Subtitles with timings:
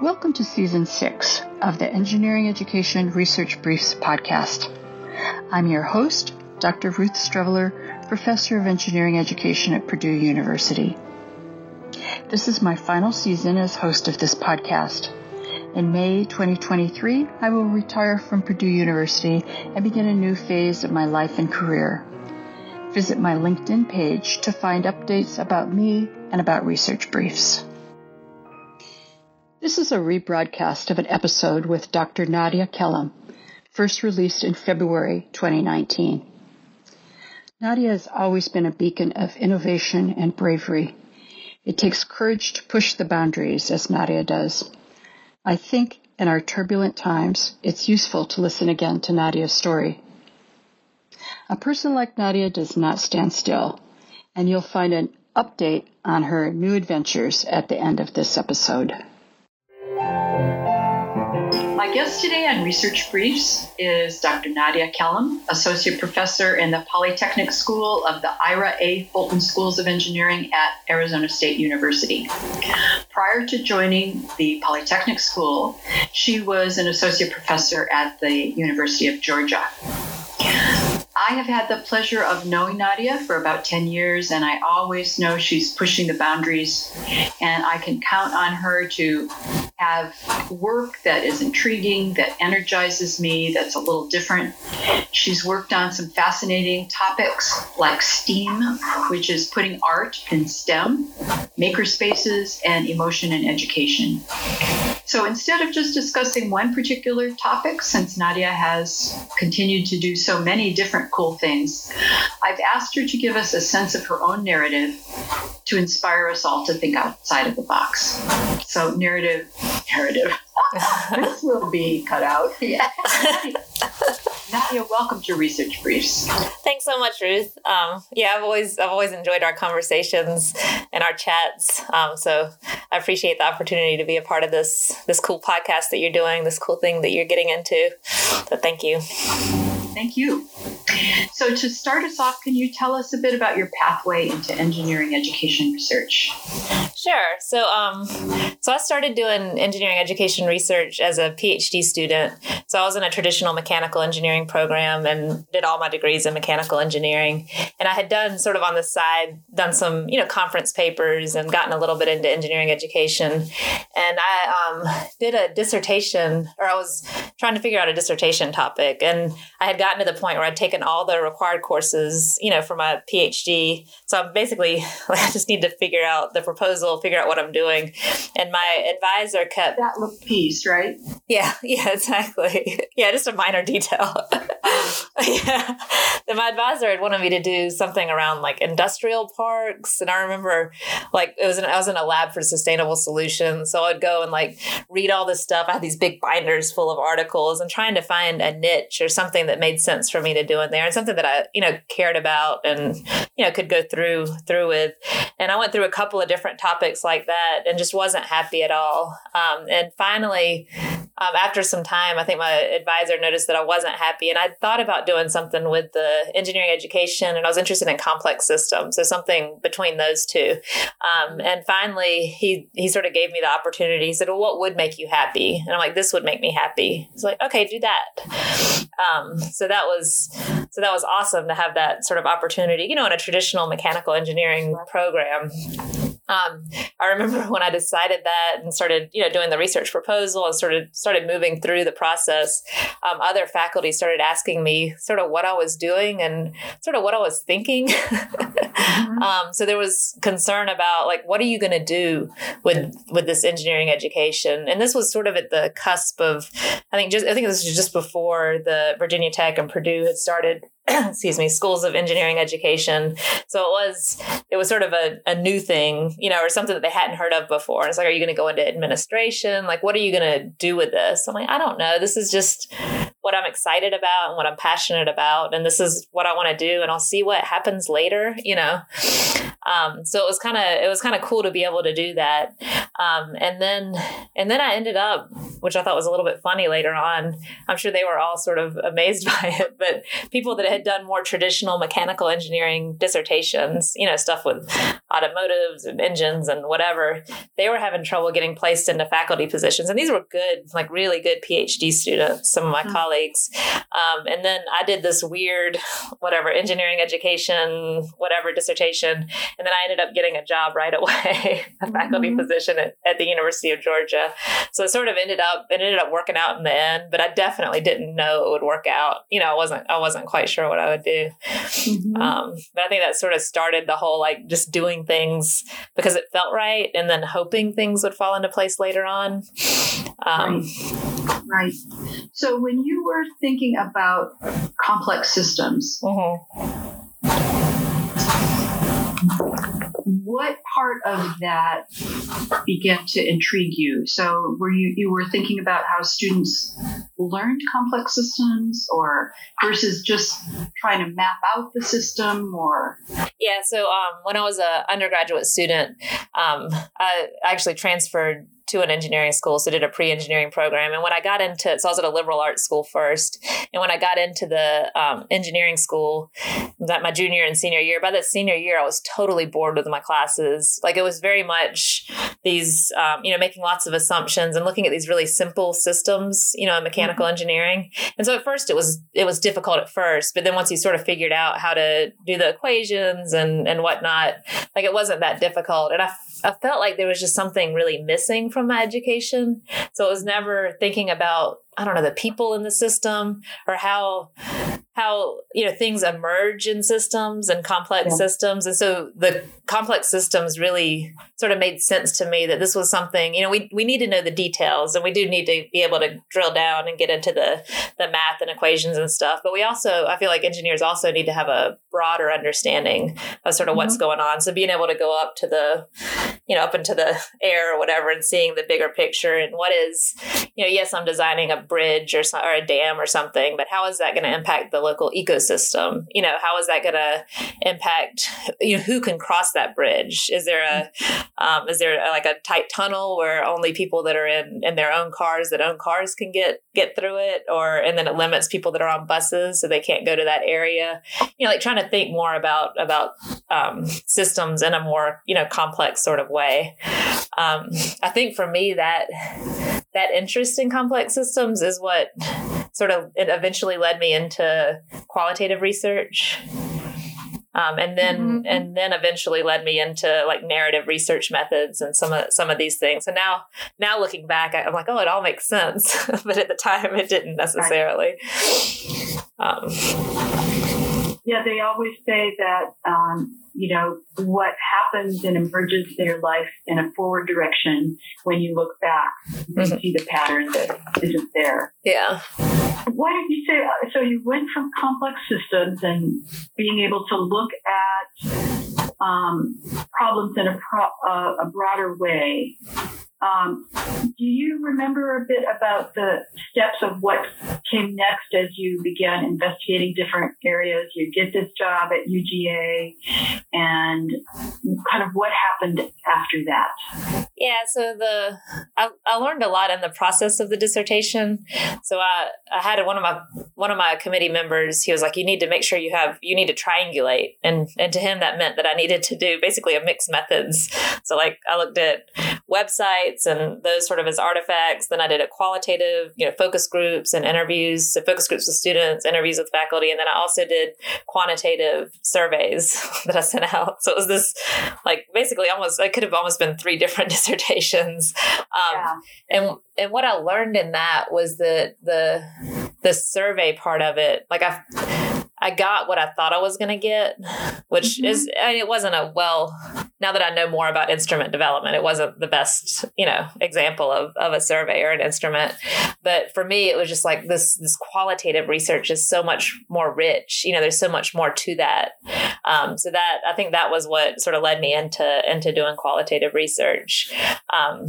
[0.00, 4.70] Welcome to Season 6 of the Engineering Education Research Briefs podcast.
[5.50, 6.90] I'm your host, Dr.
[6.90, 10.96] Ruth Streveler, Professor of Engineering Education at Purdue University.
[12.28, 15.08] This is my final season as host of this podcast.
[15.74, 19.44] In May 2023, I will retire from Purdue University
[19.74, 22.06] and begin a new phase of my life and career.
[22.92, 27.64] Visit my LinkedIn page to find updates about me and about research briefs.
[29.60, 32.26] This is a rebroadcast of an episode with Dr.
[32.26, 33.10] Nadia Kellam,
[33.72, 36.24] first released in February 2019.
[37.60, 40.94] Nadia has always been a beacon of innovation and bravery.
[41.64, 44.70] It takes courage to push the boundaries, as Nadia does.
[45.44, 50.00] I think in our turbulent times, it's useful to listen again to Nadia's story.
[51.50, 53.80] A person like Nadia does not stand still,
[54.36, 58.92] and you'll find an update on her new adventures at the end of this episode.
[61.78, 64.50] My guest today on Research Briefs is Dr.
[64.50, 69.04] Nadia Kellam, Associate Professor in the Polytechnic School of the Ira A.
[69.12, 72.28] Fulton Schools of Engineering at Arizona State University.
[73.10, 75.80] Prior to joining the Polytechnic School,
[76.12, 79.64] she was an Associate Professor at the University of Georgia.
[81.28, 85.18] I have had the pleasure of knowing Nadia for about 10 years, and I always
[85.18, 86.92] know she's pushing the boundaries,
[87.40, 89.28] and I can count on her to
[89.78, 90.14] have
[90.50, 94.54] work that is intriguing, that energizes me, that's a little different.
[95.12, 98.78] She's worked on some fascinating topics like STEAM,
[99.08, 101.08] which is putting art in STEM,
[101.56, 104.20] makerspaces, and emotion in education.
[105.08, 110.38] So instead of just discussing one particular topic, since Nadia has continued to do so
[110.38, 111.90] many different cool things,
[112.44, 115.02] I've asked her to give us a sense of her own narrative
[115.64, 118.22] to inspire us all to think outside of the box.
[118.66, 119.48] So, narrative,
[119.96, 120.38] narrative.
[121.16, 122.52] this will be cut out.
[122.60, 122.90] Yeah.
[124.50, 126.26] Nadia, welcome to Research Briefs.
[126.64, 127.58] Thanks so much, Ruth.
[127.66, 130.54] Um, yeah, I've always I've always enjoyed our conversations
[130.92, 131.82] and our chats.
[131.92, 132.50] Um, so
[132.90, 136.12] I appreciate the opportunity to be a part of this this cool podcast that you're
[136.12, 137.90] doing, this cool thing that you're getting into.
[138.02, 139.00] So thank you.
[139.00, 140.48] Thank you.
[141.32, 144.54] So to start us off, can you tell us a bit about your pathway into
[144.54, 146.30] engineering education research?
[146.98, 147.36] Sure.
[147.38, 148.06] So, um,
[148.60, 152.34] so I started doing engineering education research as a PhD student.
[152.66, 156.34] So I was in a traditional mechanical engineering program and did all my degrees in
[156.34, 157.48] mechanical engineering.
[157.78, 161.36] And I had done sort of on the side, done some you know conference papers
[161.36, 163.32] and gotten a little bit into engineering education.
[163.96, 167.06] And I um, did a dissertation, or I was
[167.38, 170.46] trying to figure out a dissertation topic, and I had gotten to the point where
[170.46, 173.88] I'd taken all the required courses, you know, for my PhD.
[174.06, 177.52] So I'm basically I just need to figure out the proposal, figure out what I'm
[177.52, 177.92] doing.
[178.36, 180.98] And my advisor kept that little piece, right?
[181.28, 182.80] Yeah, yeah, exactly.
[182.98, 184.12] Yeah, just a minor detail.
[185.26, 185.76] yeah.
[186.32, 190.00] My advisor had wanted me to do something around like industrial parks.
[190.00, 190.72] And I remember
[191.12, 193.70] like it was in, I was in a lab for sustainable solutions.
[193.70, 194.58] So I'd go and like
[194.88, 195.66] read all this stuff.
[195.68, 199.08] I had these big binders full of articles and trying to find a niche or
[199.08, 201.62] something that made sense for me to do in there and something that I, you
[201.62, 202.96] know, cared about and,
[203.36, 204.92] you know, could go through through with.
[205.38, 208.62] And I went through a couple of different topics like that and just wasn't happy
[208.62, 209.18] at all.
[209.34, 210.68] Um, and finally,
[211.20, 214.50] um, after some time, I think my advisor noticed that I wasn't happy, and I
[214.60, 218.96] thought about doing something with the engineering education, and I was interested in complex systems,
[218.96, 220.56] so something between those two.
[221.00, 224.06] Um, and finally, he he sort of gave me the opportunity.
[224.06, 226.52] He said, "Well, what would make you happy?" And I'm like, "This would make me
[226.52, 230.28] happy." He's like, "Okay, do that." Um, so that was
[230.70, 233.66] so that was awesome to have that sort of opportunity, you know, in a traditional
[233.68, 235.50] mechanical engineering program.
[236.28, 236.68] Um,
[237.00, 240.54] I remember when I decided that and started, you know, doing the research proposal and
[240.54, 242.62] started started moving through the process.
[243.02, 247.02] Um, other faculty started asking me sort of what I was doing and sort of
[247.02, 247.88] what I was thinking.
[247.88, 249.22] mm-hmm.
[249.22, 252.30] um, so there was concern about like, what are you going to do
[252.64, 254.68] with with this engineering education?
[254.68, 256.50] And this was sort of at the cusp of,
[256.92, 260.16] I think, just I think this was just before the Virginia Tech and Purdue had
[260.16, 263.16] started excuse me, schools of engineering education.
[263.46, 266.74] So it was it was sort of a, a new thing, you know, or something
[266.74, 267.82] that they hadn't heard of before.
[267.82, 269.66] And it's like, are you going to go into administration?
[269.66, 271.28] Like, what are you going to do with this?
[271.28, 271.98] I'm like, I don't know.
[271.98, 272.72] This is just
[273.28, 276.48] what I'm excited about and what I'm passionate about, and this is what I want
[276.48, 278.80] to do, and I'll see what happens later, you know.
[279.66, 281.94] Um, so it was kind of it was kind of cool to be able to
[281.94, 282.56] do that.
[282.98, 283.94] Um, and then
[284.36, 287.36] and then I ended up, which I thought was a little bit funny later on.
[287.66, 291.06] I'm sure they were all sort of amazed by it, but people that had done
[291.06, 294.68] more traditional mechanical engineering dissertations, you know, stuff with
[295.10, 297.24] automotives and engines and whatever,
[297.56, 299.88] they were having trouble getting placed into faculty positions.
[299.88, 302.92] And these were good, like really good PhD students, some of my mm-hmm.
[302.92, 303.50] colleagues.
[303.92, 305.78] Um, and then I did this weird,
[306.20, 309.28] whatever, engineering education, whatever dissertation.
[309.58, 312.38] And then I ended up getting a job right away, a faculty mm-hmm.
[312.38, 314.32] position at, at, the University of Georgia.
[314.72, 317.20] So it sort of ended up, it ended up working out in the end, but
[317.20, 319.18] I definitely didn't know it would work out.
[319.30, 321.30] You know, I wasn't, I wasn't quite sure what I would do.
[321.44, 322.16] Mm-hmm.
[322.16, 325.64] Um, but I think that sort of started the whole like just doing things
[325.96, 329.42] because it felt right and then hoping things would fall into place later on.
[330.24, 330.68] Um,
[331.46, 331.72] right.
[331.90, 332.28] right.
[332.32, 334.32] So when you were thinking about
[334.84, 336.77] complex systems, mm-hmm
[340.04, 341.84] what part of that
[342.66, 344.06] began to intrigue you?
[344.06, 346.76] So were you you were thinking about how students
[347.18, 349.32] learned complex systems or
[349.62, 350.40] versus just
[350.76, 352.98] trying to map out the system or
[353.40, 355.96] yeah so um, when i was an undergraduate student
[356.34, 360.92] um, i actually transferred to an engineering school, so did a pre-engineering program.
[360.92, 363.44] And when I got into, it, so I was at a liberal arts school first,
[363.72, 366.30] and when I got into the um, engineering school,
[366.80, 368.00] that my junior and senior year.
[368.00, 370.80] By the senior year, I was totally bored with my classes.
[370.82, 372.10] Like it was very much
[372.44, 376.52] these, um, you know, making lots of assumptions and looking at these really simple systems,
[376.54, 377.32] you know, in mechanical mm-hmm.
[377.32, 377.90] engineering.
[378.16, 380.76] And so at first, it was it was difficult at first, but then once you
[380.76, 384.34] sort of figured out how to do the equations and and whatnot,
[384.76, 385.92] like it wasn't that difficult.
[385.92, 386.10] And I
[386.44, 389.62] I felt like there was just something really missing from my education.
[389.92, 393.74] So it was never thinking about, I don't know, the people in the system or
[393.74, 394.30] how
[394.98, 398.16] how you know things emerge in systems and complex yeah.
[398.16, 402.74] systems and so the complex systems really sort of made sense to me that this
[402.74, 405.44] was something you know we, we need to know the details and we do need
[405.44, 407.62] to be able to drill down and get into the
[407.96, 411.26] the math and equations and stuff but we also i feel like engineers also need
[411.26, 413.76] to have a broader understanding of sort of mm-hmm.
[413.76, 415.86] what's going on so being able to go up to the
[416.48, 419.72] you know up into the air or whatever and seeing the bigger picture and what
[419.72, 420.14] is
[420.56, 423.86] you know yes i'm designing a bridge or, or a dam or something but how
[423.86, 426.06] is that going to impact the local ecosystem?
[426.14, 427.24] You know how is that going to
[427.62, 428.28] impact
[428.60, 430.30] you know who can cross that bridge?
[430.32, 430.90] Is there a
[431.44, 434.76] um, is there a, like a tight tunnel where only people that are in in
[434.76, 437.44] their own cars that own cars can get get through it?
[437.48, 440.24] Or and then it limits people that are on buses so they can't go to
[440.24, 441.02] that area?
[441.38, 443.12] You know like trying to think more about about
[443.50, 446.37] um, systems in a more you know complex sort of way
[447.36, 447.68] um,
[448.02, 449.06] i think for me that
[449.94, 452.10] that interest in complex systems is what
[452.72, 456.38] sort of it eventually led me into qualitative research.
[457.54, 458.46] Um, and then mm-hmm.
[458.46, 462.58] and then eventually led me into like narrative research methods and some of some of
[462.58, 463.08] these things.
[463.08, 463.42] And now
[463.80, 467.08] now looking back, I'm like, oh, it all makes sense, but at the time, it
[467.08, 468.14] didn't necessarily.
[469.40, 469.64] Um,
[471.24, 476.48] yeah, they always say that um, you know, what happens and emerges in your life
[476.66, 479.12] in a forward direction when you look back,
[479.48, 479.78] you mm-hmm.
[479.80, 481.74] see the pattern that isn't there.
[481.84, 482.20] Yeah.
[482.92, 484.00] Why did you say uh, so?
[484.00, 486.22] You went from complex systems and
[486.56, 489.60] being able to look at um,
[489.92, 492.56] problems in a, pro- uh, a broader way
[493.20, 493.66] um,
[494.16, 497.26] do you remember a bit about the steps of what
[497.70, 500.92] came next as you began investigating different areas?
[500.94, 502.94] You get this job at UGA,
[503.52, 504.12] and
[504.90, 507.27] kind of what happened after that?
[507.40, 508.38] Yeah, so the
[508.76, 511.44] I, I learned a lot in the process of the dissertation.
[511.84, 513.20] So I, I had one of my
[513.54, 514.82] one of my committee members.
[514.82, 517.68] He was like, "You need to make sure you have you need to triangulate," and
[517.78, 520.68] and to him that meant that I needed to do basically a mixed methods.
[521.04, 522.06] So like I looked at
[522.50, 524.88] websites and those sort of as artifacts.
[524.88, 528.56] Then I did a qualitative, you know, focus groups and interviews, so focus groups with
[528.56, 530.70] students, interviews with faculty, and then I also did
[531.06, 532.72] quantitative surveys
[533.06, 533.82] that I sent out.
[533.82, 534.34] So it was this,
[534.84, 537.12] like, basically almost, it could have almost been three different.
[538.52, 538.94] Um, yeah.
[539.30, 542.24] And and what I learned in that was that the
[542.82, 544.62] the survey part of it, like I
[545.40, 547.18] I got what I thought I was going to get,
[547.68, 548.06] which mm-hmm.
[548.06, 549.56] is, I mean, it wasn't a well,
[550.00, 553.90] now that I know more about instrument development, it wasn't the best, you know, example
[553.90, 555.54] of, of a survey or an instrument.
[556.02, 559.92] But for me, it was just like this, this qualitative research is so much more
[559.92, 560.42] rich.
[560.44, 561.92] You know, there's so much more to that.
[562.44, 565.76] Um, so that, I think that was what sort of led me into, into doing
[565.76, 567.12] qualitative research.
[567.52, 567.86] Um,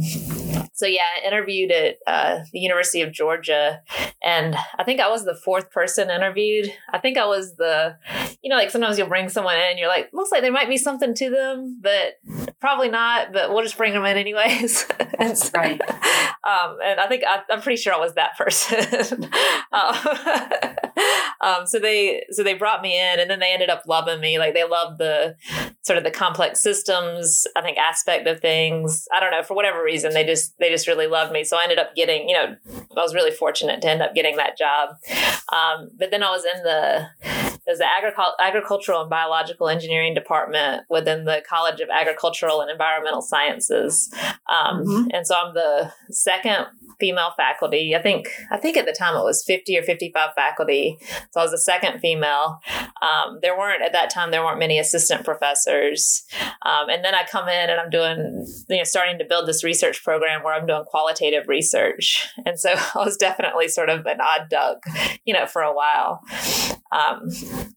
[0.80, 3.82] so yeah, I interviewed at uh, the University of Georgia,
[4.24, 6.72] and I think I was the fourth person interviewed.
[6.90, 7.98] I think I was the,
[8.42, 10.78] you know, like sometimes you'll bring someone in, you're like, looks like there might be
[10.78, 12.18] something to them, but
[12.60, 13.30] probably not.
[13.30, 14.86] But we'll just bring them in anyways.
[15.18, 15.78] and so, right.
[15.82, 19.24] Um, and I think I, am pretty sure I was that person.
[19.72, 20.76] um,
[21.40, 24.38] um, so they so they brought me in, and then they ended up loving me.
[24.38, 25.36] Like they loved the
[25.82, 29.06] sort of the complex systems, I think, aspect of things.
[29.14, 31.44] I don't know for whatever reason they just they just really loved me.
[31.44, 32.56] So I ended up getting, you know,
[32.96, 34.90] I was really fortunate to end up getting that job.
[35.52, 37.08] Um, but then I was in the
[37.66, 43.22] there's the agricul- agricultural and biological engineering department within the College of Agricultural and Environmental
[43.22, 44.12] Sciences,
[44.48, 45.08] um, mm-hmm.
[45.12, 46.66] and so I'm the second
[46.98, 47.94] female faculty.
[47.94, 50.98] I think I think at the time it was 50 or 55 faculty.
[51.30, 52.60] So I was the second female.
[53.02, 56.24] Um, there weren't at that time there weren't many assistant professors.
[56.62, 59.64] Um, and then I come in and I'm doing you know starting to build this
[59.64, 62.28] research program where I'm doing qualitative research.
[62.44, 64.84] And so I was definitely sort of an odd duck,
[65.24, 66.22] you know, for a while.
[66.92, 67.28] Um,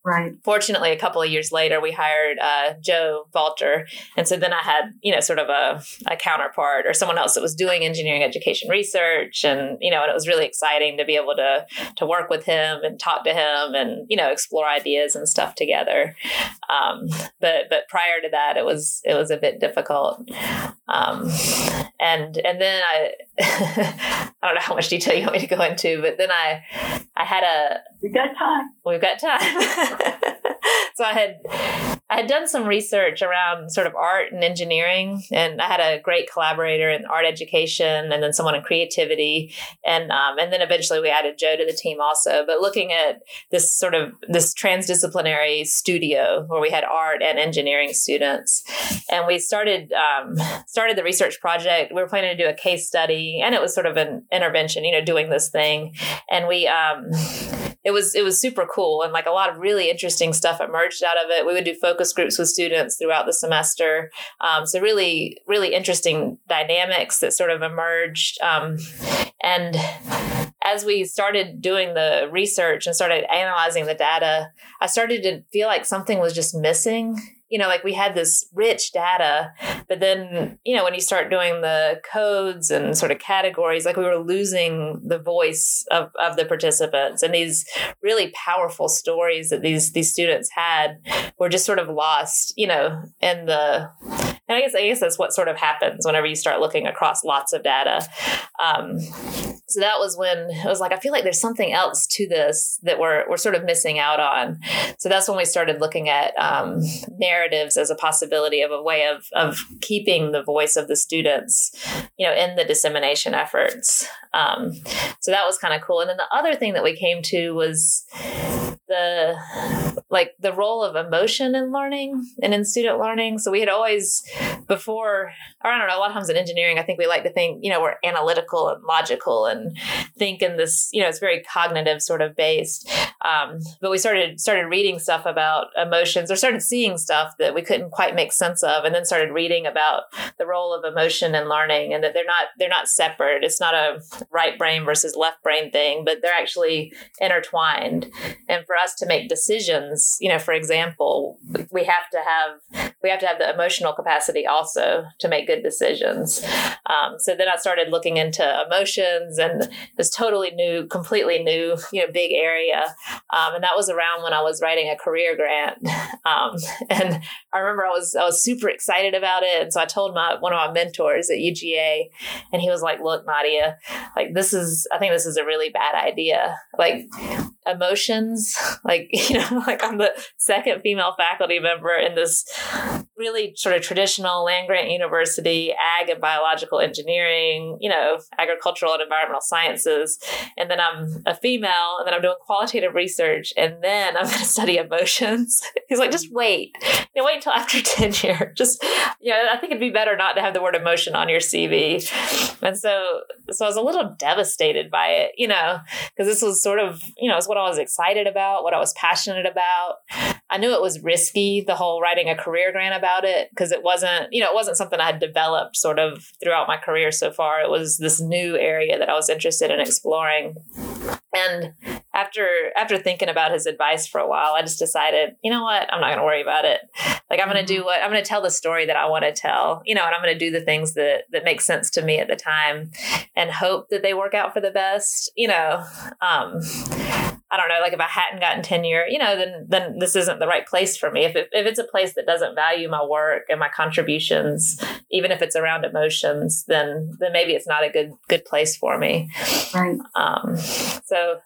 [0.04, 0.34] right.
[0.44, 4.62] Fortunately, a couple of years later, we hired uh, Joe Walther, and so then I
[4.62, 8.24] had you know sort of a, a counterpart or someone else that was doing engineering
[8.24, 11.66] education research research and you know and it was really exciting to be able to
[11.96, 15.56] to work with him and talk to him and you know explore ideas and stuff
[15.56, 16.16] together.
[16.70, 17.08] Um,
[17.40, 20.30] but but prior to that it was it was a bit difficult.
[20.88, 21.30] Um,
[22.00, 23.12] and and then I
[24.42, 26.64] I don't know how much detail you want me to go into but then I
[27.16, 28.70] I had a we've got time.
[28.86, 30.20] We've got time.
[30.96, 35.60] So I had I had done some research around sort of art and engineering, and
[35.60, 39.52] I had a great collaborator in art education, and then someone in creativity,
[39.84, 42.46] and um, and then eventually we added Joe to the team also.
[42.46, 47.94] But looking at this sort of this transdisciplinary studio where we had art and engineering
[47.94, 48.62] students,
[49.12, 51.92] and we started um, started the research project.
[51.96, 54.86] We were planning to do a case study, and it was sort of an intervention,
[54.86, 55.96] you know, doing this thing,
[56.30, 56.68] and we.
[56.68, 57.10] Um,
[57.84, 61.04] it was it was super cool and like a lot of really interesting stuff emerged
[61.04, 61.46] out of it.
[61.46, 64.12] We would do focus groups with students throughout the semester.
[64.42, 68.42] Um, so really really interesting dynamics that sort of emerged.
[68.42, 68.78] Um,
[69.44, 69.76] and
[70.64, 75.68] as we started doing the research and started analyzing the data, I started to feel
[75.68, 77.20] like something was just missing
[77.54, 79.54] you know, like we had this rich data,
[79.88, 83.96] but then, you know, when you start doing the codes and sort of categories, like
[83.96, 87.22] we were losing the voice of, of the participants.
[87.22, 87.64] And these
[88.02, 90.98] really powerful stories that these these students had
[91.38, 93.92] were just sort of lost, you know, in the
[94.48, 97.24] and I guess I guess that's what sort of happens whenever you start looking across
[97.24, 98.06] lots of data.
[98.64, 99.00] Um,
[99.68, 102.80] so that was when it was like I feel like there's something else to this
[102.84, 104.60] that we're we're sort of missing out on.
[105.00, 106.82] So that's when we started looking at um,
[107.18, 111.72] narratives as a possibility of a way of of keeping the voice of the students,
[112.18, 114.08] you know, in the dissemination efforts.
[114.34, 114.74] Um,
[115.22, 116.02] so that was kind of cool.
[116.02, 118.04] And then the other thing that we came to was
[118.88, 119.36] the
[120.14, 123.40] like the role of emotion in learning and in student learning.
[123.40, 124.24] So we had always
[124.68, 125.32] before,
[125.64, 127.34] or I don't know, a lot of times in engineering, I think we like to
[127.34, 129.76] think, you know, we're analytical and logical and
[130.16, 132.88] think in this, you know, it's very cognitive sort of based.
[133.24, 137.62] Um, but we started started reading stuff about emotions or started seeing stuff that we
[137.62, 140.04] couldn't quite make sense of, and then started reading about
[140.38, 143.44] the role of emotion in learning and that they're not they're not separate.
[143.44, 144.02] It's not a
[144.32, 148.12] right brain versus left brain thing, but they're actually intertwined.
[148.50, 151.40] And for us to make decisions, you know, for example,
[151.72, 155.64] we have to have we have to have the emotional capacity also to make good
[155.64, 156.44] decisions.
[156.86, 162.06] Um, so then I started looking into emotions and this totally new, completely new, you
[162.06, 162.96] know, big area.
[163.34, 165.78] Um, and that was around when I was writing a career grant.
[166.26, 166.56] Um,
[166.90, 167.22] and
[167.54, 170.38] I remember I was I was super excited about it, and so I told my
[170.40, 172.04] one of my mentors at UGA,
[172.54, 173.78] and he was like, "Look, Nadia,
[174.16, 176.56] like this is I think this is a really bad idea.
[176.78, 177.08] Like
[177.66, 178.56] emotions,
[178.86, 182.46] like you know, like I'm the second female faculty member in this
[183.18, 189.02] really sort of traditional land grant university, ag and biological engineering, you know, agricultural and
[189.02, 190.20] environmental sciences.
[190.58, 194.40] And then I'm a female, and then I'm doing qualitative research, and then I'm going
[194.40, 195.62] to study emotions.
[195.90, 196.76] He's like, just wait,
[197.14, 198.54] you know, wait until after tenure.
[198.56, 198.84] Just,
[199.20, 201.40] you know, I think it'd be better not to have the word emotion on your
[201.40, 202.10] CV.
[202.62, 205.80] And so, so I was a little devastated by it, you know,
[206.16, 208.80] because this was sort of, you know, it's what I was excited about, what I
[208.80, 209.96] was passionate about.
[210.54, 213.82] I knew it was risky, the whole writing a career grant about it, because it
[213.82, 217.32] wasn't, you know, it wasn't something I had developed sort of throughout my career so
[217.32, 217.62] far.
[217.62, 220.56] It was this new area that I was interested in exploring.
[221.36, 221.74] and
[222.14, 225.92] after after thinking about his advice for a while, I just decided, you know what,
[225.92, 226.82] I'm not going to worry about it.
[227.32, 227.86] Like I'm going to do mm-hmm.
[227.86, 230.14] what I'm going to tell the story that I want to tell, you know, and
[230.14, 232.92] I'm going to do the things that that make sense to me at the time,
[233.36, 235.32] and hope that they work out for the best.
[235.36, 235.84] You know,
[236.22, 236.62] um,
[237.54, 240.40] I don't know, like if I hadn't gotten tenure, you know, then then this isn't
[240.40, 241.24] the right place for me.
[241.24, 245.32] If it, if it's a place that doesn't value my work and my contributions, even
[245.32, 249.30] if it's around emotions, then then maybe it's not a good good place for me.
[249.72, 250.00] Right.
[250.16, 251.42] Um, so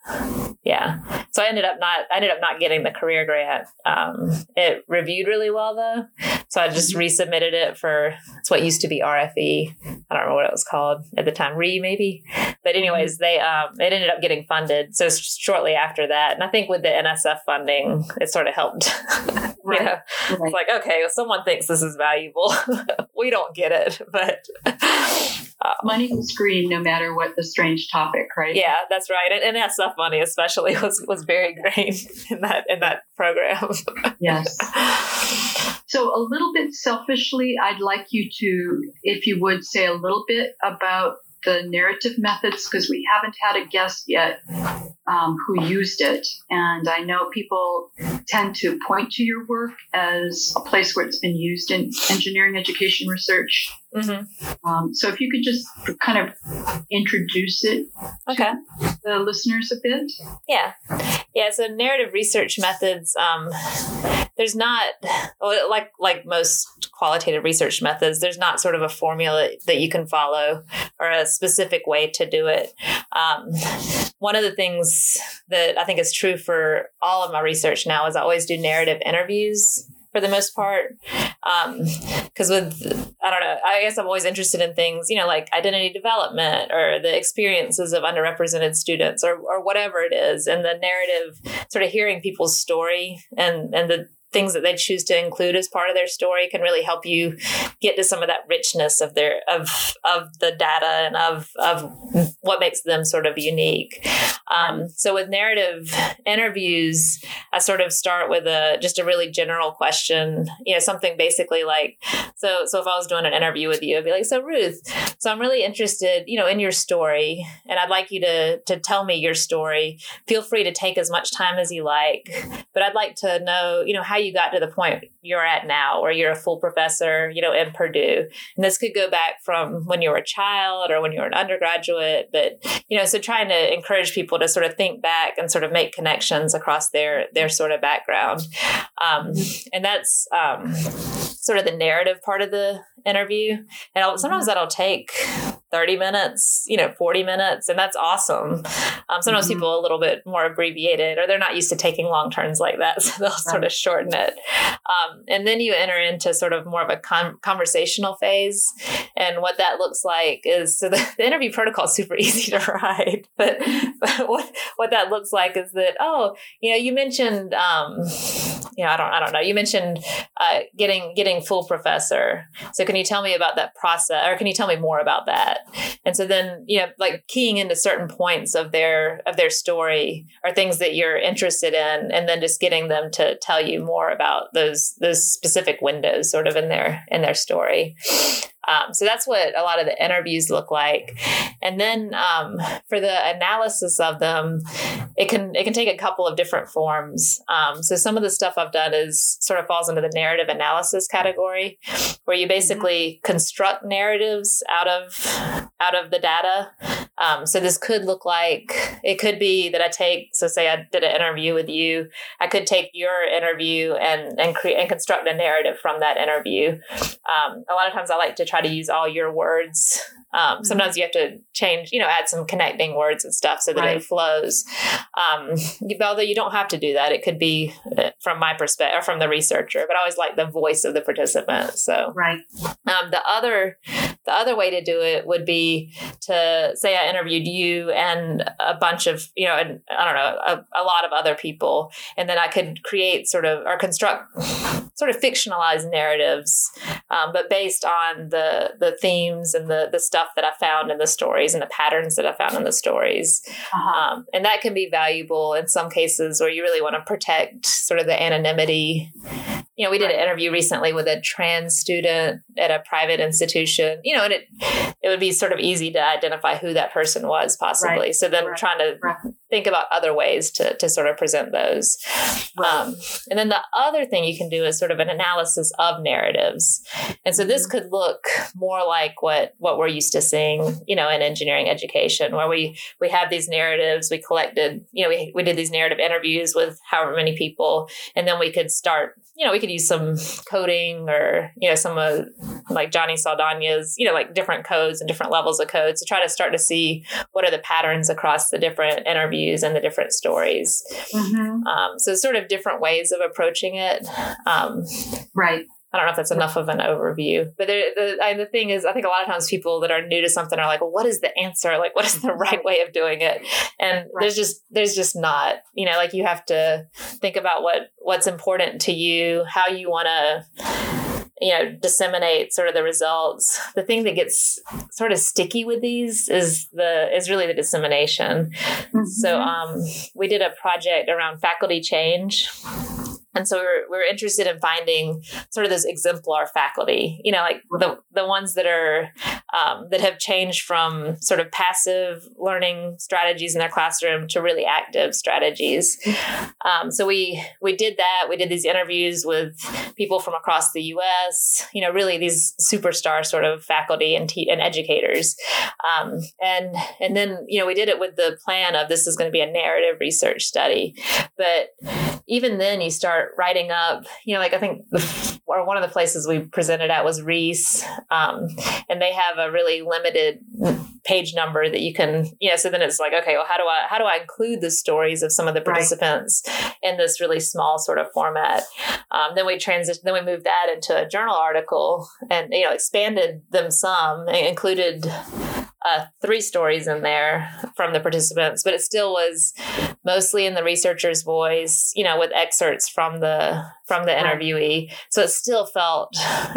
[0.64, 3.68] yeah, so I ended up not I ended up not getting the career grant.
[3.86, 6.06] Um, it reviewed really well though,
[6.48, 9.76] so I just resubmitted it for it's what used to be RFE.
[10.10, 12.24] I don't know what it was called at the time, RE maybe.
[12.64, 14.96] But anyways, they um, it ended up getting funded.
[14.96, 18.94] So shortly after that, and I think with the NSF funding, it sort of helped.
[19.64, 19.82] right.
[19.82, 20.02] know, right.
[20.30, 22.54] It's like okay, well, someone thinks this is valuable.
[23.18, 24.46] we don't get it, but.
[25.60, 28.56] Um, money was green no matter what the strange topic, right?
[28.56, 29.32] Yeah, that's right.
[29.32, 31.96] And, and NSF money especially was, was very green
[32.30, 33.70] in that in that program.
[34.20, 34.56] yes.
[35.88, 40.26] So a little bit selfishly, I'd like you to, if you would, say a little
[40.28, 41.16] bit about
[41.48, 44.42] the narrative methods because we haven't had a guest yet
[45.08, 46.28] um, who used it.
[46.50, 47.90] And I know people
[48.28, 52.58] tend to point to your work as a place where it's been used in engineering
[52.58, 53.74] education research.
[53.96, 54.68] Mm-hmm.
[54.70, 55.66] Um, so if you could just
[56.02, 57.88] kind of introduce it
[58.30, 58.52] okay.
[59.06, 60.12] the listeners a bit.
[60.50, 60.74] Yeah.
[61.34, 61.52] Yeah.
[61.52, 63.50] So narrative research methods, um,
[64.38, 64.94] there's not
[65.70, 70.08] like like most qualitative research methods there's not sort of a formula that you can
[70.08, 70.64] follow
[71.00, 72.74] or a specific way to do it.
[73.16, 73.52] Um,
[74.20, 75.18] one of the things
[75.50, 78.58] that i think is true for all of my research now is i always do
[78.58, 80.98] narrative interviews for the most part.
[81.44, 85.28] Because um, with i don't know i guess i'm always interested in things you know
[85.28, 90.66] like identity development or the experiences of underrepresented students or, or whatever it is and
[90.66, 91.40] the narrative
[91.72, 95.68] sort of hearing people's story and and the things that they choose to include as
[95.68, 97.38] part of their story can really help you
[97.82, 101.92] get to some of that richness of their of of the data and of of
[102.42, 104.06] what makes them sort of unique.
[104.56, 105.94] Um, so with narrative
[106.26, 111.18] interviews, I sort of start with a just a really general question, you know, something
[111.18, 112.02] basically like
[112.38, 114.82] so so if I was doing an interview with you, I'd be like, so Ruth,
[115.18, 118.80] so I'm really interested, you know, in your story, and I'd like you to to
[118.80, 120.00] tell me your story.
[120.28, 123.82] Feel free to take as much time as you like, but I'd like to know,
[123.86, 126.58] you know, how you got to the point you're at now, where you're a full
[126.58, 128.28] professor, you know, in Purdue.
[128.56, 131.28] And this could go back from when you were a child or when you were
[131.28, 135.40] an undergraduate, but you know, so trying to encourage people to sort of think back
[135.40, 138.42] and sort of make connections across their their sort of background,
[139.04, 139.34] um,
[139.74, 140.28] and that's.
[140.32, 140.76] Um,
[141.48, 143.54] sort of the narrative part of the interview.
[143.96, 144.50] And I'll, sometimes mm-hmm.
[144.50, 145.12] that'll take
[145.72, 148.64] 30 minutes, you know, 40 minutes, and that's awesome.
[149.10, 149.56] Um, sometimes mm-hmm.
[149.56, 152.80] people a little bit more abbreviated, or they're not used to taking long turns like
[152.80, 153.40] that, so they'll right.
[153.40, 154.36] sort of shorten it.
[154.88, 158.66] Um, and then you enter into sort of more of a con- conversational phase,
[159.18, 162.60] and what that looks like is so the, the interview protocol is super easy to
[162.60, 163.60] write, but,
[164.00, 167.98] but what what that looks like is that oh, you know, you mentioned, um,
[168.78, 170.00] you know, I don't I don't know, you mentioned
[170.40, 174.48] uh, getting getting full professor, so can you tell me about that process or can
[174.48, 175.57] you tell me more about that
[176.06, 180.26] and so then you know like keying into certain points of their of their story
[180.44, 184.10] or things that you're interested in and then just getting them to tell you more
[184.10, 187.96] about those those specific windows sort of in their in their story
[188.68, 191.20] um, so that's what a lot of the interviews look like.
[191.62, 194.62] And then um, for the analysis of them,
[195.16, 197.42] it can it can take a couple of different forms.
[197.48, 200.50] Um, so some of the stuff I've done is sort of falls into the narrative
[200.50, 201.80] analysis category,
[202.26, 203.32] where you basically mm-hmm.
[203.32, 206.72] construct narratives out of out of the data.
[207.20, 210.88] Um, so this could look like it could be that I take so say I
[210.92, 212.10] did an interview with you,
[212.40, 216.80] I could take your interview and and create and construct a narrative from that interview.
[217.02, 220.02] Um, a lot of times I like to try to use all your words.
[220.34, 220.64] Um, mm-hmm.
[220.66, 223.82] Sometimes you have to change, you know, add some connecting words and stuff so that
[223.82, 223.98] right.
[223.98, 224.66] it flows.
[225.18, 225.56] Um,
[226.02, 229.02] although you don't have to do that, it could be uh, from my perspective or
[229.02, 229.86] from the researcher.
[229.88, 231.80] But I always like the voice of the participant.
[231.80, 232.42] So right.
[232.86, 233.78] Um, the other
[234.28, 238.76] the other way to do it would be to say I interviewed you and a
[238.76, 242.30] bunch of you know, and I don't know, a, a lot of other people, and
[242.30, 244.38] then I could create sort of or construct
[244.96, 246.70] sort of fictionalized narratives,
[247.10, 250.98] um, but based on the the themes and the the stuff that I found in
[250.98, 253.42] the stories and the patterns that I found in the stories.
[253.74, 254.16] Uh-huh.
[254.16, 257.66] Um, and that can be valuable in some cases where you really want to protect
[257.66, 259.14] sort of the anonymity.
[259.78, 264.02] You know, we did an interview recently with a trans student at a private institution.
[264.04, 264.48] You know, and it
[265.02, 267.98] it would be sort of easy to identify who that person was possibly.
[267.98, 268.16] Right.
[268.16, 268.58] So then right.
[268.58, 269.18] trying to right
[269.50, 271.98] think about other ways to, to sort of present those.
[272.58, 272.96] Um,
[273.30, 276.82] and then the other thing you can do is sort of an analysis of narratives.
[277.26, 277.78] And so this mm-hmm.
[277.78, 282.36] could look more like what, what we're used to seeing, you know, in engineering education,
[282.36, 286.00] where we, we have these narratives, we collected, you know, we, we did these narrative
[286.00, 289.88] interviews with however many people, and then we could start you know, we could use
[289.88, 290.16] some
[290.50, 292.26] coding or, you know, some of
[292.70, 296.22] like Johnny Saldana's, you know, like different codes and different levels of codes to try
[296.22, 300.12] to start to see what are the patterns across the different interviews and the different
[300.12, 300.84] stories.
[301.14, 301.68] Mm-hmm.
[301.68, 304.08] Um, so, sort of different ways of approaching it.
[304.46, 304.86] Um,
[305.36, 305.66] right.
[305.94, 308.84] I don't know if that's enough of an overview, but the I, the thing is,
[308.84, 310.92] I think a lot of times people that are new to something are like, well,
[310.92, 311.78] "What is the answer?
[311.78, 313.42] Like, what is the right way of doing it?"
[313.80, 314.22] And right.
[314.22, 318.28] there's just there's just not, you know, like you have to think about what what's
[318.28, 320.46] important to you, how you want to
[321.40, 324.60] you know disseminate sort of the results the thing that gets
[324.92, 329.06] sort of sticky with these is the is really the dissemination mm-hmm.
[329.06, 329.80] so um,
[330.16, 332.50] we did a project around faculty change
[333.38, 335.22] and so we're, we're interested in finding
[335.52, 339.12] sort of those exemplar faculty, you know, like the, the ones that are,
[339.54, 344.66] um, that have changed from sort of passive learning strategies in their classroom to really
[344.66, 346.00] active strategies.
[346.66, 348.26] Um, so we, we did that.
[348.28, 349.56] We did these interviews with
[349.96, 354.50] people from across the U.S., you know, really these superstar sort of faculty and, te-
[354.50, 355.36] and educators.
[355.88, 359.16] Um, and, and then, you know, we did it with the plan of this is
[359.16, 360.96] going to be a narrative research study.
[361.38, 361.76] But
[362.28, 364.86] even then you start writing up, you know, like I think
[365.48, 368.50] or one of the places we presented at was REES, um,
[368.90, 370.40] and they have a really limited
[371.06, 373.64] page number that you can, you know, so then it's like, okay, well, how do
[373.64, 376.74] I, how do I include the stories of some of the participants right.
[376.84, 378.64] in this really small sort of format?
[379.12, 382.74] Um, then we transition, then we moved that into a journal article and, you know,
[382.74, 385.06] expanded them some, included
[385.88, 389.54] uh, three stories in there from the participants, but it still was
[390.04, 394.92] mostly in the researcher's voice, you know, with excerpts from the from the interviewee.
[395.10, 396.10] So it still felt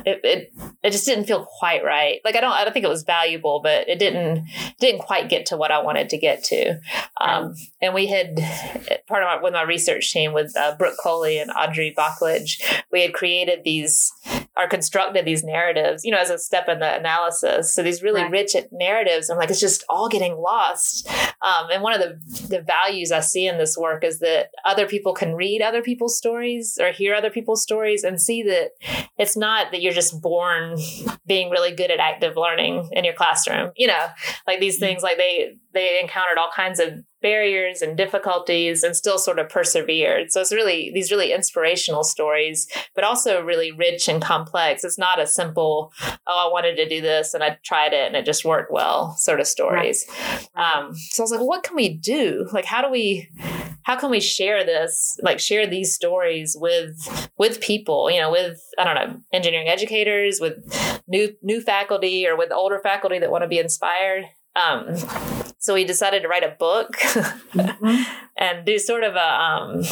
[0.06, 2.20] it, it it just didn't feel quite right.
[2.24, 4.46] Like I don't I don't think it was valuable, but it didn't
[4.78, 6.80] didn't quite get to what I wanted to get to.
[7.20, 8.36] Um, and we had
[9.06, 13.02] part of my with my research team with uh, Brooke Coley and Audrey Boklage, we
[13.02, 14.12] had created these
[14.56, 17.72] are constructed these narratives, you know, as a step in the analysis.
[17.72, 18.30] So these really right.
[18.30, 21.08] rich narratives, I'm like, it's just all getting lost.
[21.40, 24.86] Um, and one of the, the values I see in this work is that other
[24.86, 28.72] people can read other people's stories or hear other people's stories and see that
[29.18, 30.76] it's not that you're just born
[31.26, 33.70] being really good at active learning in your classroom.
[33.76, 34.06] You know,
[34.46, 34.86] like these mm-hmm.
[34.86, 39.48] things, like they they encountered all kinds of barriers and difficulties and still sort of
[39.48, 40.32] persevered.
[40.32, 44.84] So it's really these really inspirational stories, but also really rich and complex.
[44.84, 45.92] It's not a simple,
[46.26, 49.14] oh, I wanted to do this and I tried it and it just worked well
[49.16, 50.06] sort of stories.
[50.08, 50.48] Right.
[50.54, 52.48] Um, so I was like, well, what can we do?
[52.52, 53.28] Like, how do we,
[53.82, 58.60] how can we share this, like share these stories with, with people, you know, with,
[58.78, 60.54] I don't know, engineering educators, with
[61.06, 64.24] new, new faculty or with older faculty that want to be inspired.
[64.56, 64.96] Um,
[65.60, 68.02] so we decided to write a book mm-hmm.
[68.36, 69.82] and do sort of a um,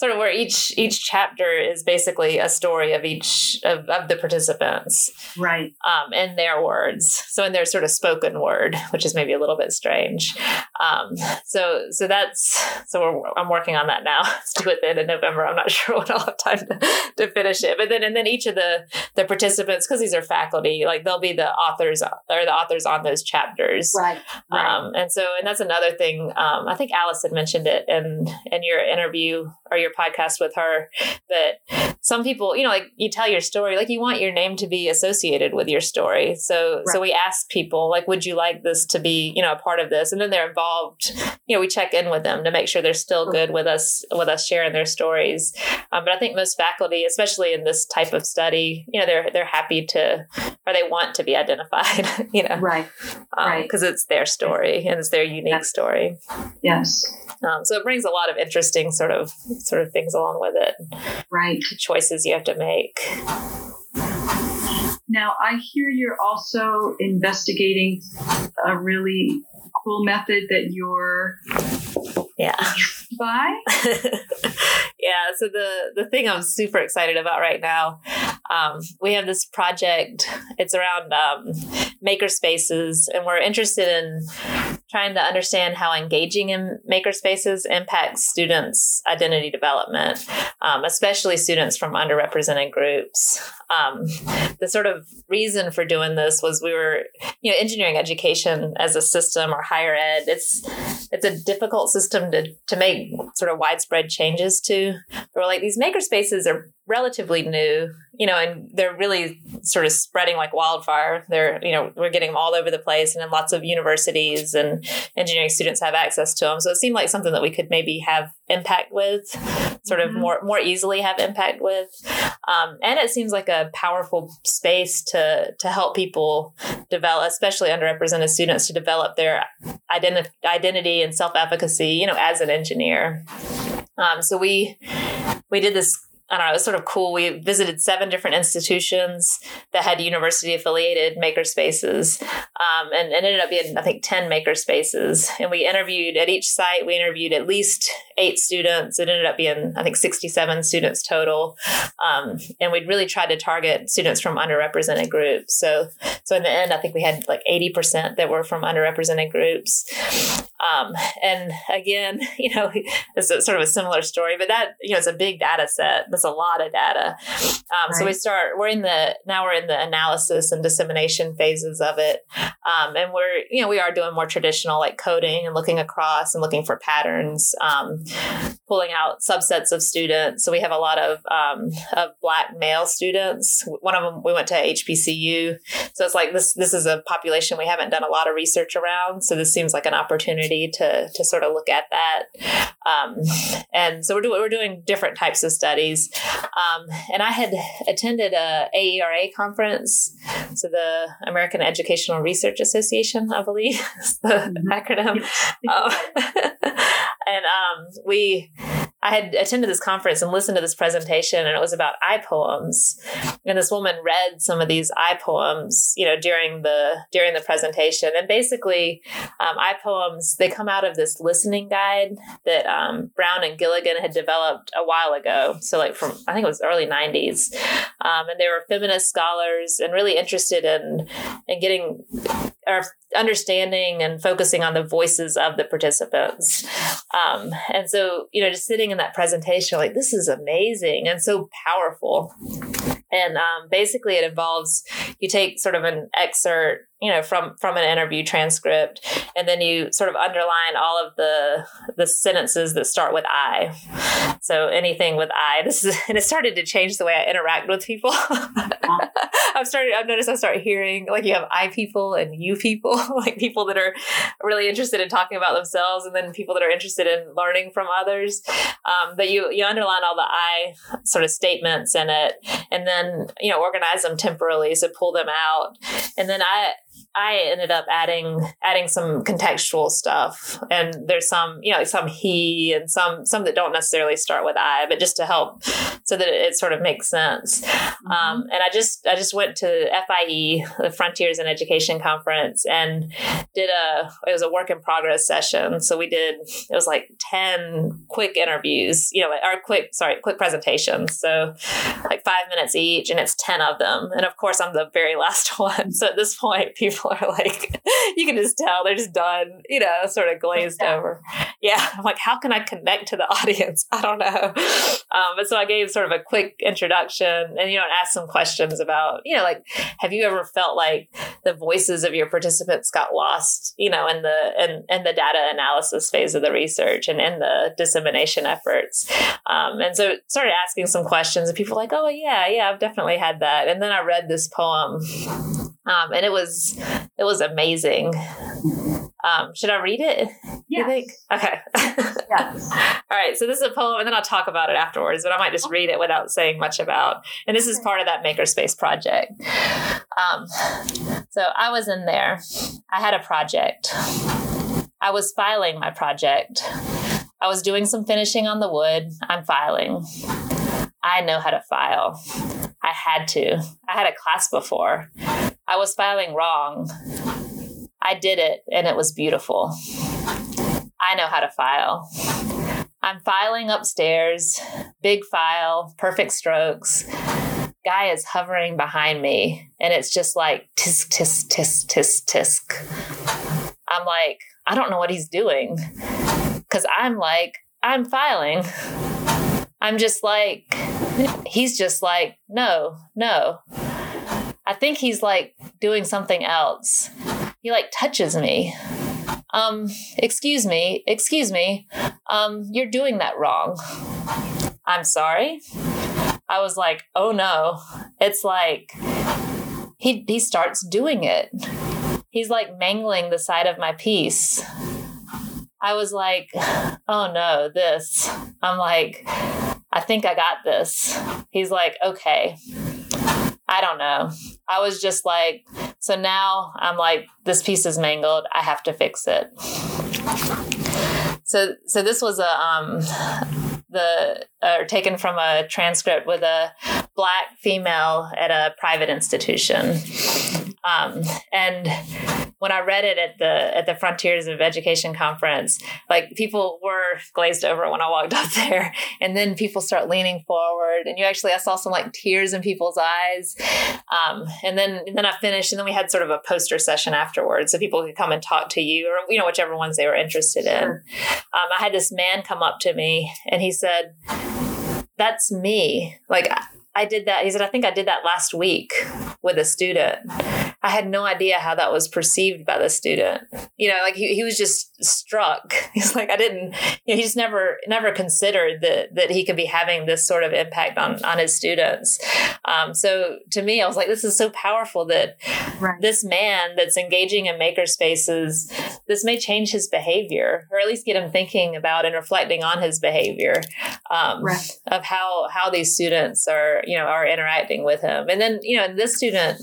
[0.00, 4.16] sort of where each each chapter is basically a story of each of, of the
[4.16, 5.10] participants.
[5.36, 5.74] Right.
[5.84, 7.22] Um, in their words.
[7.28, 10.34] So in their sort of spoken word which is maybe a little bit strange.
[10.80, 12.58] Um, so so that's
[12.90, 14.22] so i'm working on that now.
[14.56, 15.46] To do it then in november.
[15.46, 16.78] I'm not sure when i'll have time to,
[17.18, 17.76] to finish it.
[17.76, 18.86] But then and then each of the
[19.16, 23.02] the participants because these are faculty like they'll be the authors or the authors on
[23.02, 23.92] those chapters.
[23.96, 24.66] Right, right.
[24.66, 28.26] Um, and so and that's another thing um, i think alice had mentioned it in
[28.50, 30.88] in your interview or your podcast with her
[31.28, 34.56] that some people, you know, like you tell your story, like you want your name
[34.56, 36.34] to be associated with your story.
[36.34, 36.88] So, right.
[36.88, 39.80] so we ask people, like, would you like this to be, you know, a part
[39.80, 40.10] of this?
[40.10, 41.12] And then they're involved.
[41.46, 44.04] You know, we check in with them to make sure they're still good with us,
[44.12, 45.52] with us sharing their stories.
[45.92, 49.30] Um, but I think most faculty, especially in this type of study, you know, they're
[49.32, 50.26] they're happy to,
[50.66, 52.06] or they want to be identified.
[52.32, 52.88] You know, right,
[53.36, 56.16] um, right, because it's their story and it's their unique story.
[56.62, 57.04] Yes.
[57.42, 60.54] Um, so it brings a lot of interesting sort of sort of things along with
[60.56, 60.74] it.
[61.30, 61.60] Right.
[61.60, 62.98] Choices you have to make.
[65.08, 68.00] Now, I hear you're also investigating
[68.64, 69.42] a really
[69.84, 71.36] cool method that you're
[72.38, 72.56] yeah
[73.18, 73.60] by
[74.98, 78.00] yeah so the the thing i'm super excited about right now
[78.50, 81.52] um, we have this project it's around um,
[82.02, 89.02] maker spaces and we're interested in trying to understand how engaging in makerspaces impacts students'
[89.06, 90.26] identity development,
[90.62, 93.40] um, especially students from underrepresented groups.
[93.70, 94.06] Um,
[94.58, 97.04] the sort of reason for doing this was we were,
[97.40, 100.24] you know, engineering education as a system or higher ed.
[100.26, 100.62] It's
[101.12, 104.94] it's a difficult system to to make sort of widespread changes to.
[105.10, 109.92] But We're like these makerspaces are relatively new, you know, and they're really sort of
[109.92, 111.24] spreading like wildfire.
[111.28, 114.52] They're, you know, we're getting them all over the place, and then lots of universities
[114.52, 114.84] and
[115.16, 116.60] engineering students have access to them.
[116.60, 119.28] So it seemed like something that we could maybe have impact with,
[119.84, 120.20] sort of mm-hmm.
[120.20, 121.88] more more easily have impact with,
[122.48, 126.54] um, and it seems like a powerful space to to help people
[126.90, 129.44] develop, especially underrepresented students, to develop their
[129.90, 133.24] identi- identity and self efficacy, you know, as an engineer.
[133.96, 134.76] Um, so we
[135.50, 135.98] we did this
[136.30, 137.12] I don't know, it was sort of cool.
[137.12, 139.40] We visited seven different institutions
[139.72, 145.28] that had university affiliated makerspaces um, and it ended up being, I think, 10 makerspaces.
[145.40, 148.98] And we interviewed at each site, we interviewed at least eight students.
[148.98, 151.56] It ended up being, I think, 67 students total.
[152.04, 155.58] Um, and we'd really tried to target students from underrepresented groups.
[155.58, 155.88] So,
[156.24, 160.48] so in the end, I think we had like 80% that were from underrepresented groups.
[160.60, 160.92] Um,
[161.22, 162.70] and again, you know,
[163.16, 166.06] it's sort of a similar story, but that, you know, it's a big data set
[166.10, 167.16] That's a lot of data.
[167.70, 167.94] Um, right.
[167.94, 171.98] So we start, we're in the, now we're in the analysis and dissemination phases of
[171.98, 172.26] it.
[172.36, 176.34] Um, and we're, you know, we are doing more traditional like coding and looking across
[176.34, 178.04] and looking for patterns, um,
[178.68, 180.44] pulling out subsets of students.
[180.44, 183.64] So we have a lot of, um, of black male students.
[183.80, 185.56] One of them, we went to HBCU.
[185.94, 188.76] So it's like this, this is a population we haven't done a lot of research
[188.76, 189.22] around.
[189.22, 192.74] So this seems like an opportunity to, to sort of look at that.
[192.86, 193.16] Um,
[193.72, 196.10] and so we're doing, we're doing different types of studies.
[196.34, 197.52] Um, and I had
[197.86, 200.14] attended a AERA conference,
[200.54, 204.68] so the American Educational Research Association, I believe, is the mm-hmm.
[204.68, 205.26] acronym.
[205.70, 205.90] Um,
[207.26, 208.50] and um, we
[209.02, 212.18] I had attended this conference and listened to this presentation, and it was about I
[212.18, 213.00] poems.
[213.46, 217.40] And this woman read some of these I poems, you know, during the during the
[217.40, 218.10] presentation.
[218.16, 219.02] And basically,
[219.40, 223.96] um, I poems they come out of this listening guide that um, Brown and Gilligan
[223.96, 225.56] had developed a while ago.
[225.60, 227.54] So, like from I think it was early '90s,
[228.02, 231.08] um, and they were feminist scholars and really interested in
[231.48, 232.04] in getting
[232.66, 232.82] or
[233.16, 236.66] understanding and focusing on the voices of the participants.
[237.12, 241.22] Um, and so, you know, just sitting in that presentation, like, this is amazing and
[241.22, 242.34] so powerful.
[243.12, 244.84] And um, basically, it involves
[245.18, 249.00] you take sort of an excerpt you know from from an interview transcript
[249.34, 253.74] and then you sort of underline all of the the sentences that start with i.
[254.42, 257.68] So anything with i this is and it started to change the way i interact
[257.68, 258.10] with people.
[259.52, 262.92] I've started i've noticed i start hearing like you have i people and you people
[263.16, 263.94] like people that are
[264.42, 267.86] really interested in talking about themselves and then people that are interested in learning from
[267.98, 268.42] others.
[268.84, 272.34] Um, but you you underline all the i sort of statements in it
[272.70, 275.76] and then you know organize them temporally so pull them out.
[276.16, 276.72] And then i
[277.14, 282.72] I ended up adding adding some contextual stuff, and there's some you know some he
[282.72, 285.62] and some some that don't necessarily start with I, but just to help
[286.04, 287.62] so that it, it sort of makes sense.
[287.62, 288.10] Mm-hmm.
[288.10, 293.12] Um, and I just I just went to FIE, the Frontiers in Education conference, and
[293.54, 295.80] did a it was a work in progress session.
[295.80, 300.38] So we did it was like ten quick interviews, you know, or quick sorry quick
[300.38, 301.18] presentations.
[301.18, 301.54] So
[302.04, 304.10] like five minutes each, and it's ten of them.
[304.14, 305.92] And of course, I'm the very last one.
[305.92, 307.80] So at this point, people are like,
[308.16, 310.94] you can just tell they're just done, you know, sort of glazed yeah.
[310.94, 311.20] over.
[311.60, 311.88] Yeah.
[311.96, 313.86] I'm like, how can I connect to the audience?
[313.92, 314.54] I don't know.
[315.12, 318.26] Um, but so I gave sort of a quick introduction and, you know, asked some
[318.26, 319.66] questions about, you know, like,
[319.98, 321.10] have you ever felt like
[321.44, 325.50] the voices of your participants got lost, you know, in the, in, in the data
[325.52, 329.10] analysis phase of the research and in the dissemination efforts?
[329.46, 332.80] Um, and so started asking some questions and people were like, oh, yeah, yeah, I've
[332.80, 333.68] definitely had that.
[333.68, 335.02] And then I read this poem
[335.86, 336.78] um, and it was
[337.18, 338.12] it was amazing.
[339.22, 340.28] Um, should I read it?
[340.68, 340.86] Yeah.
[340.86, 341.12] think?
[341.30, 341.58] Okay.
[341.76, 342.70] yes.
[343.10, 343.36] All right.
[343.36, 345.24] So this is a poem, and then I'll talk about it afterwards.
[345.24, 347.24] But I might just read it without saying much about.
[347.46, 349.32] And this is part of that makerspace project.
[350.16, 350.46] Um,
[351.30, 352.40] so I was in there.
[352.90, 353.92] I had a project.
[355.02, 356.62] I was filing my project.
[357.42, 359.10] I was doing some finishing on the wood.
[359.22, 360.04] I'm filing.
[361.02, 362.22] I know how to file.
[362.82, 363.56] I had to.
[363.88, 365.10] I had a class before.
[365.70, 366.90] I was filing wrong.
[368.02, 369.72] I did it and it was beautiful.
[371.00, 372.10] I know how to file.
[373.04, 374.60] I'm filing upstairs,
[375.00, 377.04] big file, perfect strokes.
[377.84, 383.70] Guy is hovering behind me and it's just like tisk, tisk, tisk, tisk, tisk.
[383.88, 385.78] I'm like, I don't know what he's doing.
[386.68, 388.64] Cause I'm like, I'm filing.
[389.80, 390.64] I'm just like,
[391.46, 393.60] he's just like, no, no.
[394.70, 397.10] I think he's like doing something else.
[397.62, 398.74] He like touches me.
[399.52, 401.88] Um, excuse me, excuse me.
[402.28, 403.78] Um, you're doing that wrong.
[404.86, 405.60] I'm sorry.
[406.48, 407.80] I was like, oh no.
[408.20, 408.92] It's like
[409.98, 411.50] he he starts doing it.
[412.30, 414.62] He's like mangling the side of my piece.
[415.82, 418.30] I was like, oh no, this.
[418.62, 419.24] I'm like,
[419.92, 421.18] I think I got this.
[421.50, 422.56] He's like, okay.
[423.70, 424.30] I don't know.
[424.68, 425.64] I was just like,
[426.00, 428.44] so now I'm like, this piece is mangled.
[428.52, 429.48] I have to fix it.
[431.44, 433.00] So, so this was a um,
[433.90, 436.72] the uh, taken from a transcript with a
[437.16, 439.98] black female at a private institution,
[440.84, 441.88] um, and
[442.60, 447.18] when I read it at the at the Frontiers of Education conference, like people were
[447.34, 451.24] glazed over when I walked up there, and then people start leaning forward, and you
[451.24, 453.56] actually I saw some like tears in people's eyes,
[454.12, 456.78] um, and then and then I finished, and then we had sort of a poster
[456.78, 459.96] session afterwards, so people could come and talk to you or you know whichever ones
[459.96, 460.84] they were interested in.
[460.84, 464.14] Um, I had this man come up to me, and he said,
[465.16, 466.52] "That's me." Like
[466.94, 467.44] I did that.
[467.44, 468.92] He said, "I think I did that last week
[469.42, 470.18] with a student."
[470.82, 473.42] I had no idea how that was perceived by the student.
[473.76, 475.74] You know, like he, he was just struck.
[475.94, 479.56] He's like, I didn't, you know, he just never, never considered that, that he could
[479.56, 482.18] be having this sort of impact on, on his students.
[482.64, 485.36] Um, so to me, I was like, this is so powerful that
[485.80, 486.00] right.
[486.00, 488.72] this man that's engaging in maker spaces,
[489.06, 492.80] this may change his behavior or at least get him thinking about and reflecting on
[492.80, 493.60] his behavior
[494.10, 494.78] um, right.
[494.86, 498.28] of how, how these students are, you know, are interacting with him.
[498.30, 499.60] And then, you know, this student,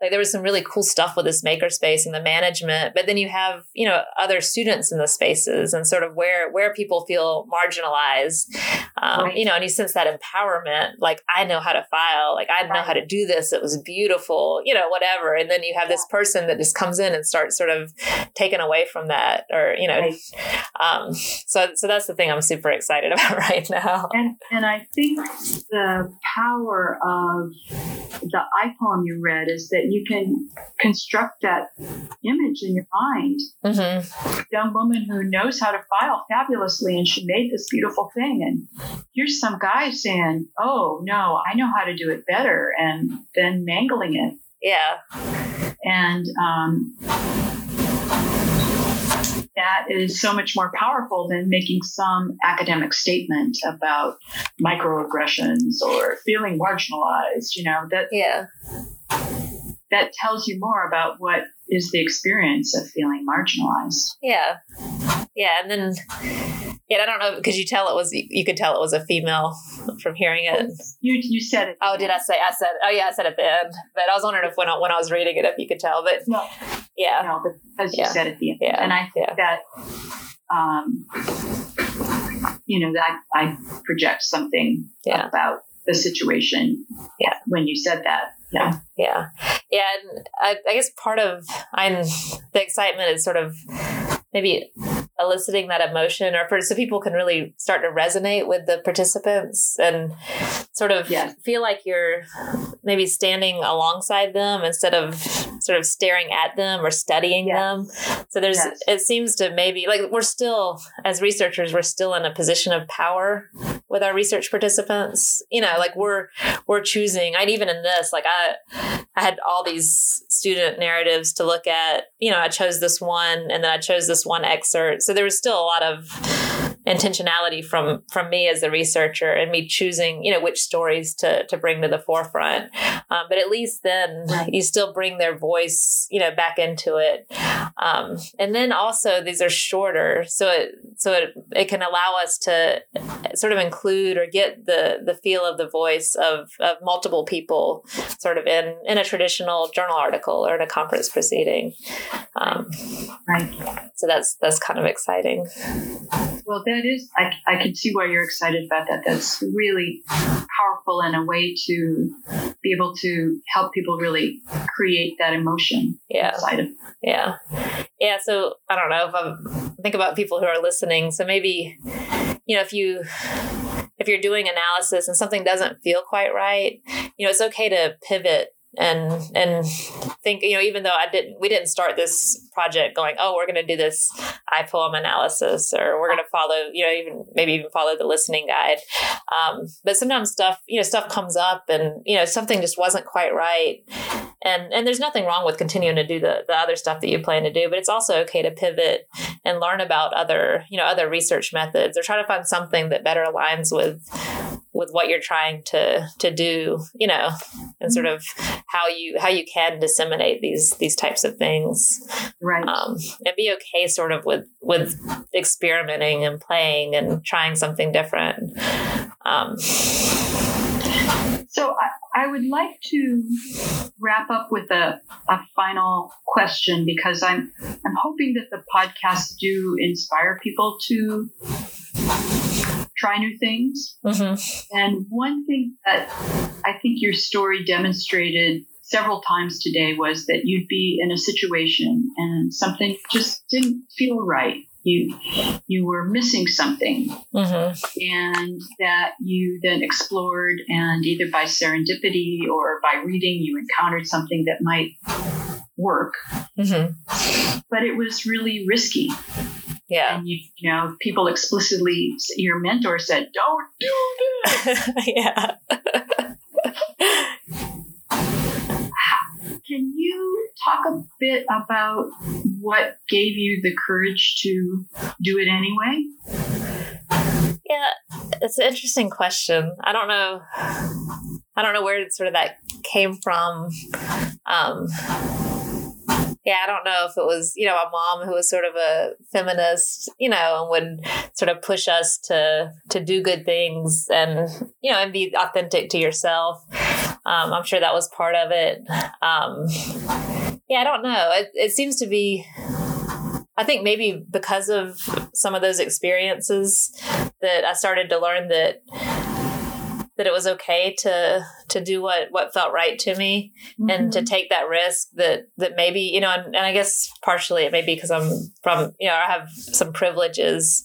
[0.00, 3.16] like there was some really cool stuff with this makerspace and the management, but then
[3.16, 7.06] you have, you know, other students in the spaces and sort of where where people
[7.06, 8.54] feel marginalized.
[9.00, 9.36] Um, right.
[9.36, 12.62] you know, and you sense that empowerment, like I know how to file, like I
[12.62, 12.72] right.
[12.72, 13.52] know how to do this.
[13.52, 15.34] It was beautiful, you know, whatever.
[15.34, 17.92] And then you have this person that just comes in and starts sort of
[18.34, 20.14] taken away from that or, you know, right.
[20.78, 24.08] um, so so that's the thing I'm super excited about right now.
[24.12, 25.18] And and I think
[25.70, 27.52] the power of
[28.22, 30.41] the I poem you read is that you can
[30.78, 31.68] construct that
[32.24, 33.40] image in your mind.
[33.64, 34.40] Mm-hmm.
[34.52, 38.42] Young woman who knows how to file fabulously, and she made this beautiful thing.
[38.42, 43.10] And here's some guy saying, "Oh no, I know how to do it better," and
[43.34, 44.34] then mangling it.
[44.62, 44.98] Yeah.
[45.84, 46.94] And um,
[49.56, 54.16] that is so much more powerful than making some academic statement about
[54.64, 57.56] microaggressions or feeling marginalized.
[57.56, 58.08] You know that.
[58.12, 58.46] Yeah
[59.92, 64.16] that tells you more about what is the experience of feeling marginalized.
[64.20, 64.56] Yeah.
[65.36, 65.50] Yeah.
[65.62, 65.94] And then,
[66.88, 69.04] yeah, I don't know, because you tell it was, you could tell it was a
[69.04, 69.54] female
[70.02, 70.72] from hearing it.
[71.00, 71.78] You, you said it.
[71.80, 74.14] Oh, did I say, I said, oh yeah, I said at the end, but I
[74.14, 76.26] was wondering if when I, when I was reading it, if you could tell, but
[76.26, 76.44] no.
[76.96, 77.22] yeah.
[77.22, 77.42] No,
[77.76, 78.08] because you yeah.
[78.08, 78.58] said at the end.
[78.62, 78.82] Yeah.
[78.82, 79.34] And I think yeah.
[79.36, 79.60] that,
[80.50, 81.06] um,
[82.66, 85.28] you know, that I project something yeah.
[85.28, 86.86] about the situation
[87.20, 87.34] yeah.
[87.46, 89.26] when you said that yeah yeah
[89.70, 91.94] yeah and I, I guess part of i'm
[92.52, 93.56] the excitement is sort of
[94.32, 94.70] maybe
[95.18, 99.76] eliciting that emotion or for so people can really start to resonate with the participants
[99.78, 100.12] and
[100.72, 101.34] sort of yes.
[101.44, 102.22] feel like you're
[102.82, 105.14] maybe standing alongside them instead of
[105.64, 107.56] sort of staring at them or studying yes.
[107.56, 108.80] them so there's yes.
[108.86, 112.86] it seems to maybe like we're still as researchers we're still in a position of
[112.88, 113.50] power
[113.88, 116.28] with our research participants you know like we're
[116.66, 118.54] we're choosing i even in this like i
[119.16, 123.50] i had all these student narratives to look at you know i chose this one
[123.50, 126.08] and then i chose this one excerpt so there was still a lot of
[126.86, 131.46] intentionality from from me as the researcher and me choosing you know which stories to
[131.46, 132.70] to bring to the forefront.
[133.10, 134.52] Um, but at least then right.
[134.52, 137.26] you still bring their voice you know back into it.
[137.76, 142.36] Um, and then also these are shorter so it so it, it can allow us
[142.38, 142.82] to
[143.34, 147.84] sort of include or get the the feel of the voice of of multiple people
[148.18, 151.74] sort of in in a traditional journal article or in a conference proceeding.
[152.36, 152.68] Um,
[153.28, 153.90] right.
[153.94, 155.46] so that's that's kind of exciting
[156.46, 159.02] well that is I, I can see why you're excited about that.
[159.06, 162.10] That's really powerful and a way to
[162.62, 164.40] be able to help people really
[164.76, 166.34] create that emotion yeah.
[166.34, 166.68] inside of
[167.02, 167.36] yeah.
[168.00, 171.76] Yeah so i don't know if i think about people who are listening so maybe
[172.46, 173.02] you know if you
[173.98, 176.80] if you're doing analysis and something doesn't feel quite right
[177.16, 179.66] you know it's okay to pivot and and
[180.22, 183.46] think you know even though I didn't we didn't start this project going oh we're
[183.46, 184.10] going to do this
[184.52, 188.46] iPoem analysis or we're going to follow you know even maybe even follow the listening
[188.46, 188.78] guide.
[189.30, 193.04] Um, but sometimes stuff you know stuff comes up and you know something just wasn't
[193.04, 193.82] quite right.
[194.44, 197.18] And and there's nothing wrong with continuing to do the the other stuff that you
[197.18, 199.08] plan to do but it's also okay to pivot
[199.44, 203.04] and learn about other you know other research methods or try to find something that
[203.04, 204.00] better aligns with
[204.72, 207.30] with what you're trying to to do you know
[207.80, 208.24] and sort of
[208.66, 212.00] how you how you can disseminate these these types of things.
[212.40, 212.66] Right.
[212.66, 214.98] Um, and be okay sort of with with
[215.34, 218.58] experimenting and playing and trying something different.
[219.24, 219.56] Um,
[221.52, 221.74] so
[222.14, 223.22] I, I would like to
[224.00, 229.76] wrap up with a, a final question because I'm I'm hoping that the podcasts do
[229.78, 231.28] inspire people to
[233.02, 233.98] try new things.
[234.04, 234.76] mm-hmm.
[234.76, 236.08] And one thing that
[236.64, 242.10] I think your story demonstrated several times today was that you'd be in a situation
[242.16, 244.58] and something just didn't feel right.
[244.84, 245.16] You
[245.68, 247.72] you were missing something, Mm-hmm.
[248.12, 254.44] and that you then explored, and either by serendipity or by reading, you encountered something
[254.46, 254.90] that might
[255.76, 256.14] work,
[256.58, 257.58] Mm-hmm.
[257.70, 259.08] but it was really risky.
[259.92, 263.92] Yeah And you, you know, people explicitly, your mentor said, "Don't do
[264.64, 265.56] this." yeah
[269.66, 272.10] Can you talk a bit about
[272.60, 274.84] what gave you the courage to
[275.22, 276.04] do it anyway?
[277.68, 277.88] Yeah,
[278.42, 279.74] it's an interesting question.
[279.82, 280.42] I don't know.
[281.56, 283.70] I don't know where sort of that came from.
[284.46, 284.88] Um,
[286.44, 288.74] yeah, I don't know if it was, you know, my mom who was sort of
[288.74, 294.06] a feminist, you know, and would sort of push us to to do good things
[294.12, 294.48] and
[294.82, 296.64] you know and be authentic to yourself.
[297.24, 298.82] Um, I'm sure that was part of it.
[299.22, 299.66] Um,
[300.68, 301.30] yeah, I don't know.
[301.34, 302.44] It, it seems to be.
[303.54, 304.98] I think maybe because of
[305.34, 306.90] some of those experiences
[307.42, 308.82] that I started to learn that
[310.16, 313.52] that it was okay to to do what what felt right to me
[313.88, 317.64] and to take that risk that that maybe you know and, and i guess partially
[317.64, 318.30] it may be because i'm
[318.62, 320.84] from you know i have some privileges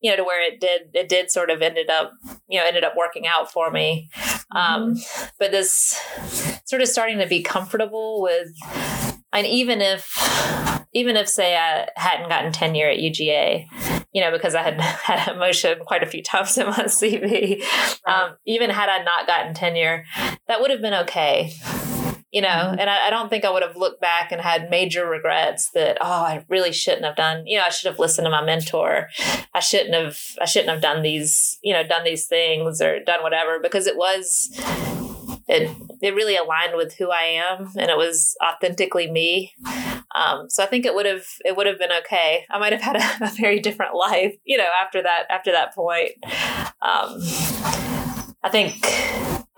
[0.00, 2.12] you know to where it did it did sort of ended up
[2.48, 4.08] you know ended up working out for me.
[4.54, 4.96] Um
[5.38, 5.98] but this
[6.64, 8.48] sort of starting to be comfortable with
[9.32, 10.14] and even if
[10.92, 13.64] even if say i hadn't gotten tenure at uga
[14.12, 17.60] you know because i had had emotion quite a few times in my cv
[18.06, 20.04] um, even had i not gotten tenure
[20.48, 21.52] that would have been okay
[22.30, 22.76] you know Mhm.
[22.80, 25.96] and I, I don't think i would have looked back and had major regrets that
[26.00, 29.08] oh i really shouldn't have done you know i should have listened to my mentor.
[29.54, 33.22] I shouldn't have i shouldn't have done these you know done these things or done
[33.22, 34.50] whatever because it was
[35.48, 35.70] it
[36.02, 39.54] it really aligned with who i am and it was authentically me
[40.14, 42.82] um, so i think it would have it would have been okay i might have
[42.82, 46.12] had a, a very different life you know after that after that point
[46.82, 47.18] um,
[48.42, 48.74] i think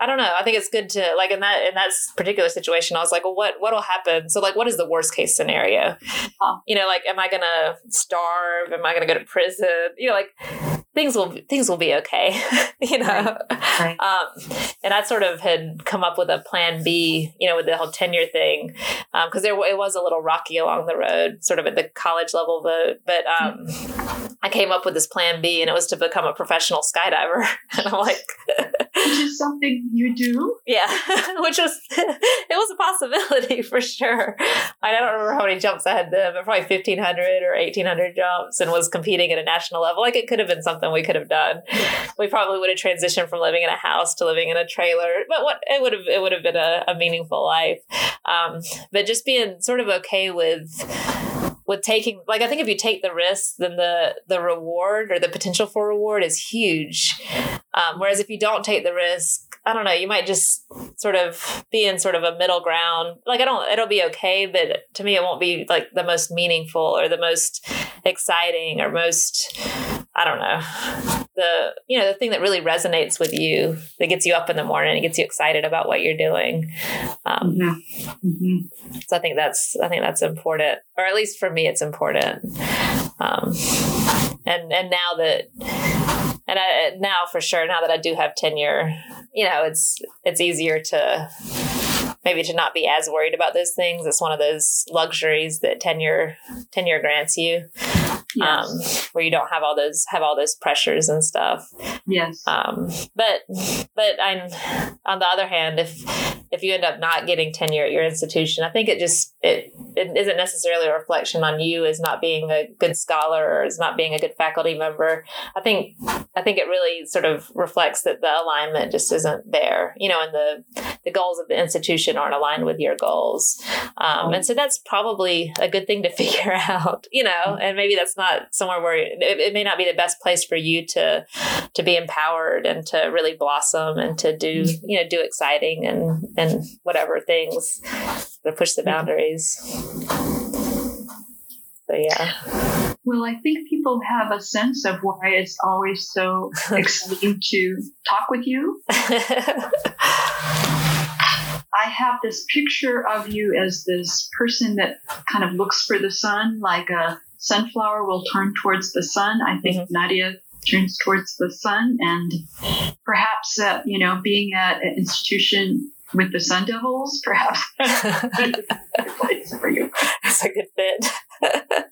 [0.01, 0.33] I don't know.
[0.35, 2.97] I think it's good to like in that in that particular situation.
[2.97, 4.31] I was like, well, what what'll happen?
[4.31, 5.95] So like, what is the worst case scenario?
[6.41, 6.57] Huh.
[6.65, 8.73] You know, like, am I gonna starve?
[8.73, 9.67] Am I gonna go to prison?
[9.99, 12.39] You know, like things will things will be okay.
[12.81, 13.37] you know,
[13.79, 13.97] Right.
[13.99, 14.27] um,
[14.83, 17.33] and I sort of had come up with a plan B.
[17.39, 18.75] You know, with the whole tenure thing,
[19.25, 22.33] because there it was a little rocky along the road, sort of at the college
[22.33, 22.97] level vote.
[23.05, 23.65] But um,
[24.43, 27.45] I came up with this plan B, and it was to become a professional skydiver.
[27.77, 28.25] and I'm like.
[29.21, 30.57] Is something you do.
[30.65, 30.87] Yeah,
[31.39, 34.35] which was it was a possibility for sure.
[34.81, 37.85] I don't remember how many jumps I had then, but probably fifteen hundred or eighteen
[37.85, 40.01] hundred jumps, and was competing at a national level.
[40.01, 41.61] Like it could have been something we could have done.
[42.17, 45.23] We probably would have transitioned from living in a house to living in a trailer,
[45.29, 47.81] but what it would have it would have been a, a meaningful life.
[48.25, 48.61] Um,
[48.91, 50.83] but just being sort of okay with
[51.67, 55.19] with taking like I think if you take the risk, then the the reward or
[55.19, 57.21] the potential for reward is huge.
[57.73, 60.65] Um, whereas if you don't take the risk, I don't know, you might just
[60.99, 63.19] sort of be in sort of a middle ground.
[63.27, 66.31] Like I don't, it'll be okay, but to me, it won't be like the most
[66.31, 67.65] meaningful or the most
[68.03, 69.55] exciting or most,
[70.15, 70.61] I don't know,
[71.35, 74.57] the you know the thing that really resonates with you, that gets you up in
[74.57, 76.71] the morning, and gets you excited about what you're doing.
[77.25, 77.55] Um,
[78.21, 78.57] hmm
[79.07, 82.43] so I think that's I think that's important, or at least for me, it's important.
[83.19, 83.53] Um,
[84.45, 85.49] and and now that
[86.51, 88.93] and I, now for sure, now that I do have tenure,
[89.33, 91.29] you know, it's it's easier to
[92.25, 94.05] maybe to not be as worried about those things.
[94.05, 96.35] It's one of those luxuries that tenure
[96.71, 97.69] tenure grants you.
[98.41, 98.67] um,
[99.11, 101.69] where you don't have all those have all those pressures and stuff.
[102.05, 102.43] yes.
[102.45, 103.41] Um, but
[103.95, 104.49] but I'm
[105.05, 106.03] on the other hand, if
[106.51, 109.71] if you end up not getting tenure at your institution, I think it just it
[109.95, 113.79] it isn't necessarily a reflection on you as not being a good scholar or as
[113.79, 115.23] not being a good faculty member.
[115.55, 115.95] I think
[116.33, 120.21] I think it really sort of reflects that the alignment just isn't there, you know,
[120.21, 123.61] and the the goals of the institution aren't aligned with your goals.
[123.97, 124.31] Um, oh.
[124.31, 127.61] and so that's probably a good thing to figure out, you know, mm-hmm.
[127.61, 130.55] and maybe that's not somewhere where it, it may not be the best place for
[130.55, 131.25] you to
[131.73, 134.85] to be empowered and to really blossom and to do mm-hmm.
[134.89, 137.81] you know do exciting and and whatever things
[138.45, 138.89] to push the mm-hmm.
[138.89, 139.57] boundaries.
[141.87, 147.39] So yeah Well, I think people have a sense of why it's always so exciting
[147.41, 147.77] to
[148.07, 148.81] talk with you.
[151.73, 154.97] I have this picture of you as this person that
[155.31, 159.39] kind of looks for the sun, like a sunflower will turn towards the sun.
[159.41, 159.87] I think Mhm.
[159.89, 160.33] Nadia
[160.69, 162.31] turns towards the sun, and
[163.03, 167.63] perhaps, uh, you know, being at an institution with the Sun Devils, perhaps
[169.19, 169.89] place for you.
[170.25, 171.05] it's a good fit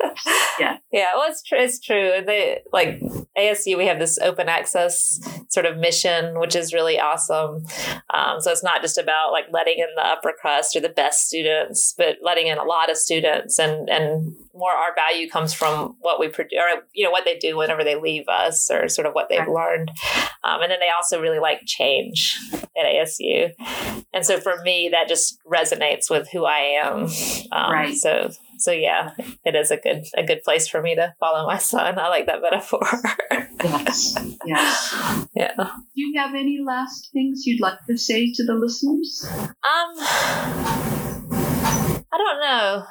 [0.58, 0.78] Yeah.
[0.92, 2.12] Yeah well it's true it's true.
[2.24, 3.00] They like
[3.36, 7.64] asu we have this open access sort of mission which is really awesome.
[8.12, 11.26] Um, so it's not just about like letting in the upper crust or the best
[11.26, 15.96] students but letting in a lot of students and and more our value comes from
[16.00, 19.06] what we produce or you know what they do whenever they leave us or sort
[19.06, 19.90] of what they've learned.
[20.42, 23.50] Um, and then they also really like change at asu
[24.14, 27.08] and so for me that just resonates with who i am.
[27.52, 27.94] Um, Right.
[27.96, 29.12] so so yeah
[29.44, 32.26] it is a good a good place for me to follow my sun i like
[32.26, 32.80] that metaphor
[33.64, 34.14] Yes.
[34.46, 34.94] Yes.
[35.34, 39.26] yeah Do you have any last things you'd like to say to the listeners?
[39.28, 39.98] um
[42.10, 42.84] i don't know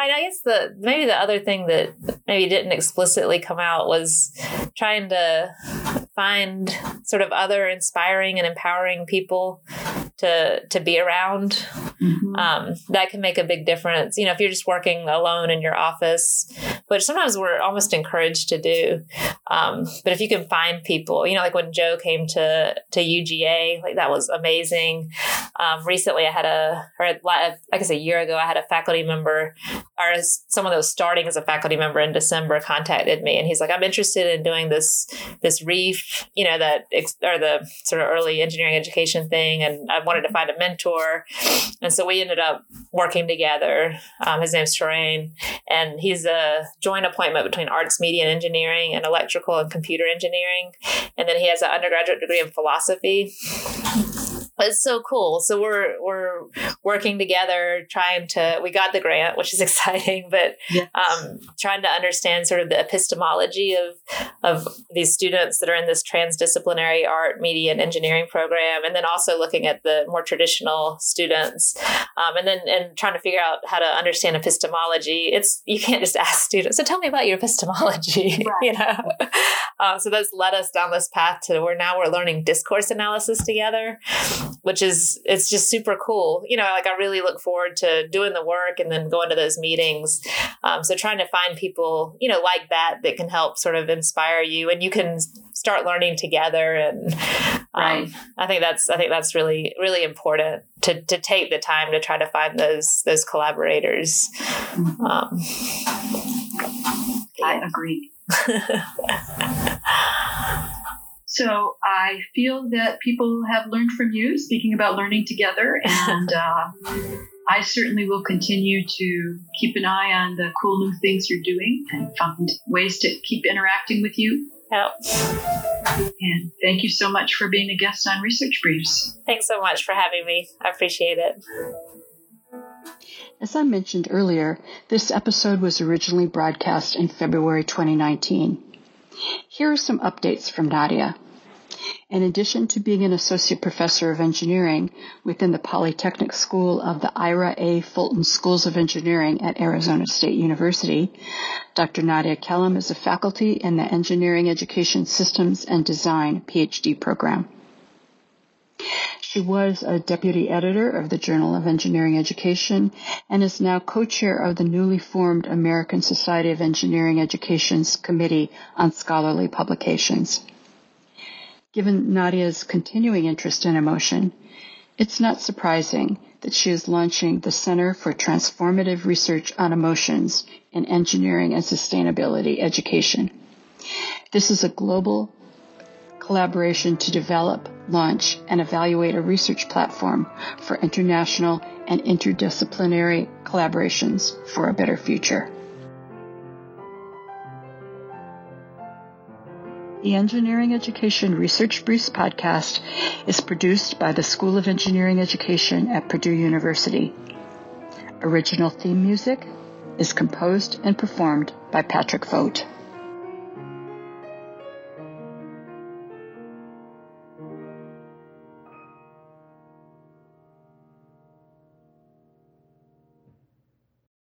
[0.00, 1.94] I I guess the maybe the other thing that
[2.26, 4.32] maybe didn't explicitly come out was
[4.76, 5.50] trying to
[6.14, 6.70] find
[7.04, 9.62] sort of other inspiring and empowering people
[10.18, 11.66] to to be around
[12.36, 14.16] um, that can make a big difference.
[14.16, 16.46] You know, if you're just working alone in your office,
[16.88, 19.04] which sometimes we're almost encouraged to do.
[19.50, 23.00] Um, but if you can find people, you know, like when Joe came to to
[23.00, 25.10] UGA, like that was amazing.
[25.58, 29.02] Um, recently, I had a, or I guess a year ago, I had a faculty
[29.02, 29.54] member,
[29.98, 33.60] or someone that was starting as a faculty member in December, contacted me, and he's
[33.60, 35.08] like, "I'm interested in doing this
[35.42, 36.86] this RIEF, you know, that
[37.22, 41.24] or the sort of early engineering education thing, and I wanted to find a mentor."
[41.80, 43.98] And so we ended up working together.
[44.26, 45.34] Um, his name's Terrain,
[45.68, 50.72] and he's a joint appointment between arts, media, and engineering, and electrical and computer engineering.
[51.16, 53.34] And then he has an undergraduate degree in philosophy.
[54.60, 55.40] It's so cool.
[55.40, 56.42] So we're we're
[56.82, 58.60] working together, trying to.
[58.62, 60.88] We got the grant, which is exciting, but Yes.
[60.94, 63.94] um, trying to understand sort of the epistemology of
[64.42, 69.04] of these students that are in this transdisciplinary art, media, and engineering program, and then
[69.04, 71.76] also looking at the more traditional students,
[72.16, 75.30] um, and then and trying to figure out how to understand epistemology.
[75.32, 76.76] It's you can't just ask students.
[76.76, 78.54] So tell me about your epistemology, Right.
[78.62, 79.12] you know.
[79.80, 83.44] Um, so that's led us down this path to where now we're learning discourse analysis
[83.44, 83.98] together,
[84.62, 86.44] which is it's just super cool.
[86.46, 89.34] You know, like I really look forward to doing the work and then going to
[89.34, 90.20] those meetings.
[90.62, 93.88] Um, so trying to find people, you know, like that that can help sort of
[93.88, 95.18] inspire you, and you can
[95.54, 96.74] start learning together.
[96.74, 98.08] And um, Right.
[98.36, 102.00] I think that's I think that's really really important to to take the time to
[102.00, 104.28] try to find those those collaborators.
[104.76, 105.40] Um,
[107.42, 108.10] I agree.
[111.38, 116.64] So I feel that people have learned from you, speaking about learning together, and uh,
[117.48, 121.84] I certainly will continue to keep an eye on the cool new things you're doing
[121.92, 124.50] and find ways to keep interacting with you.
[124.72, 124.94] Yep.
[126.20, 129.16] And thank you so much for being a guest on Research Briefs.
[129.24, 130.48] Thanks so much for having me.
[130.60, 131.40] I appreciate it.
[133.40, 134.58] As I mentioned earlier,
[134.88, 138.80] this episode was originally broadcast in February 2019.
[139.48, 141.14] Here are some updates from Nadia.
[142.10, 144.90] In addition to being an associate professor of engineering
[145.24, 147.82] within the Polytechnic School of the Ira A.
[147.82, 151.12] Fulton Schools of Engineering at Arizona State University,
[151.74, 152.00] Dr.
[152.00, 157.46] Nadia Kellam is a faculty in the Engineering Education Systems and Design PhD program.
[159.20, 162.90] She was a deputy editor of the Journal of Engineering Education
[163.28, 168.92] and is now co-chair of the newly formed American Society of Engineering Education's Committee on
[168.92, 170.40] Scholarly Publications.
[171.78, 174.32] Given Nadia's continuing interest in emotion,
[174.96, 180.86] it's not surprising that she is launching the Center for Transformative Research on Emotions in
[180.86, 183.30] Engineering and Sustainability Education.
[184.32, 185.32] This is a global
[186.18, 194.68] collaboration to develop, launch, and evaluate a research platform for international and interdisciplinary collaborations for
[194.68, 195.48] a better future.
[200.00, 202.78] The Engineering Education Research Briefs podcast
[203.26, 207.12] is produced by the School of Engineering Education at Purdue University.
[208.22, 209.44] Original theme music
[209.98, 212.64] is composed and performed by Patrick Vogt.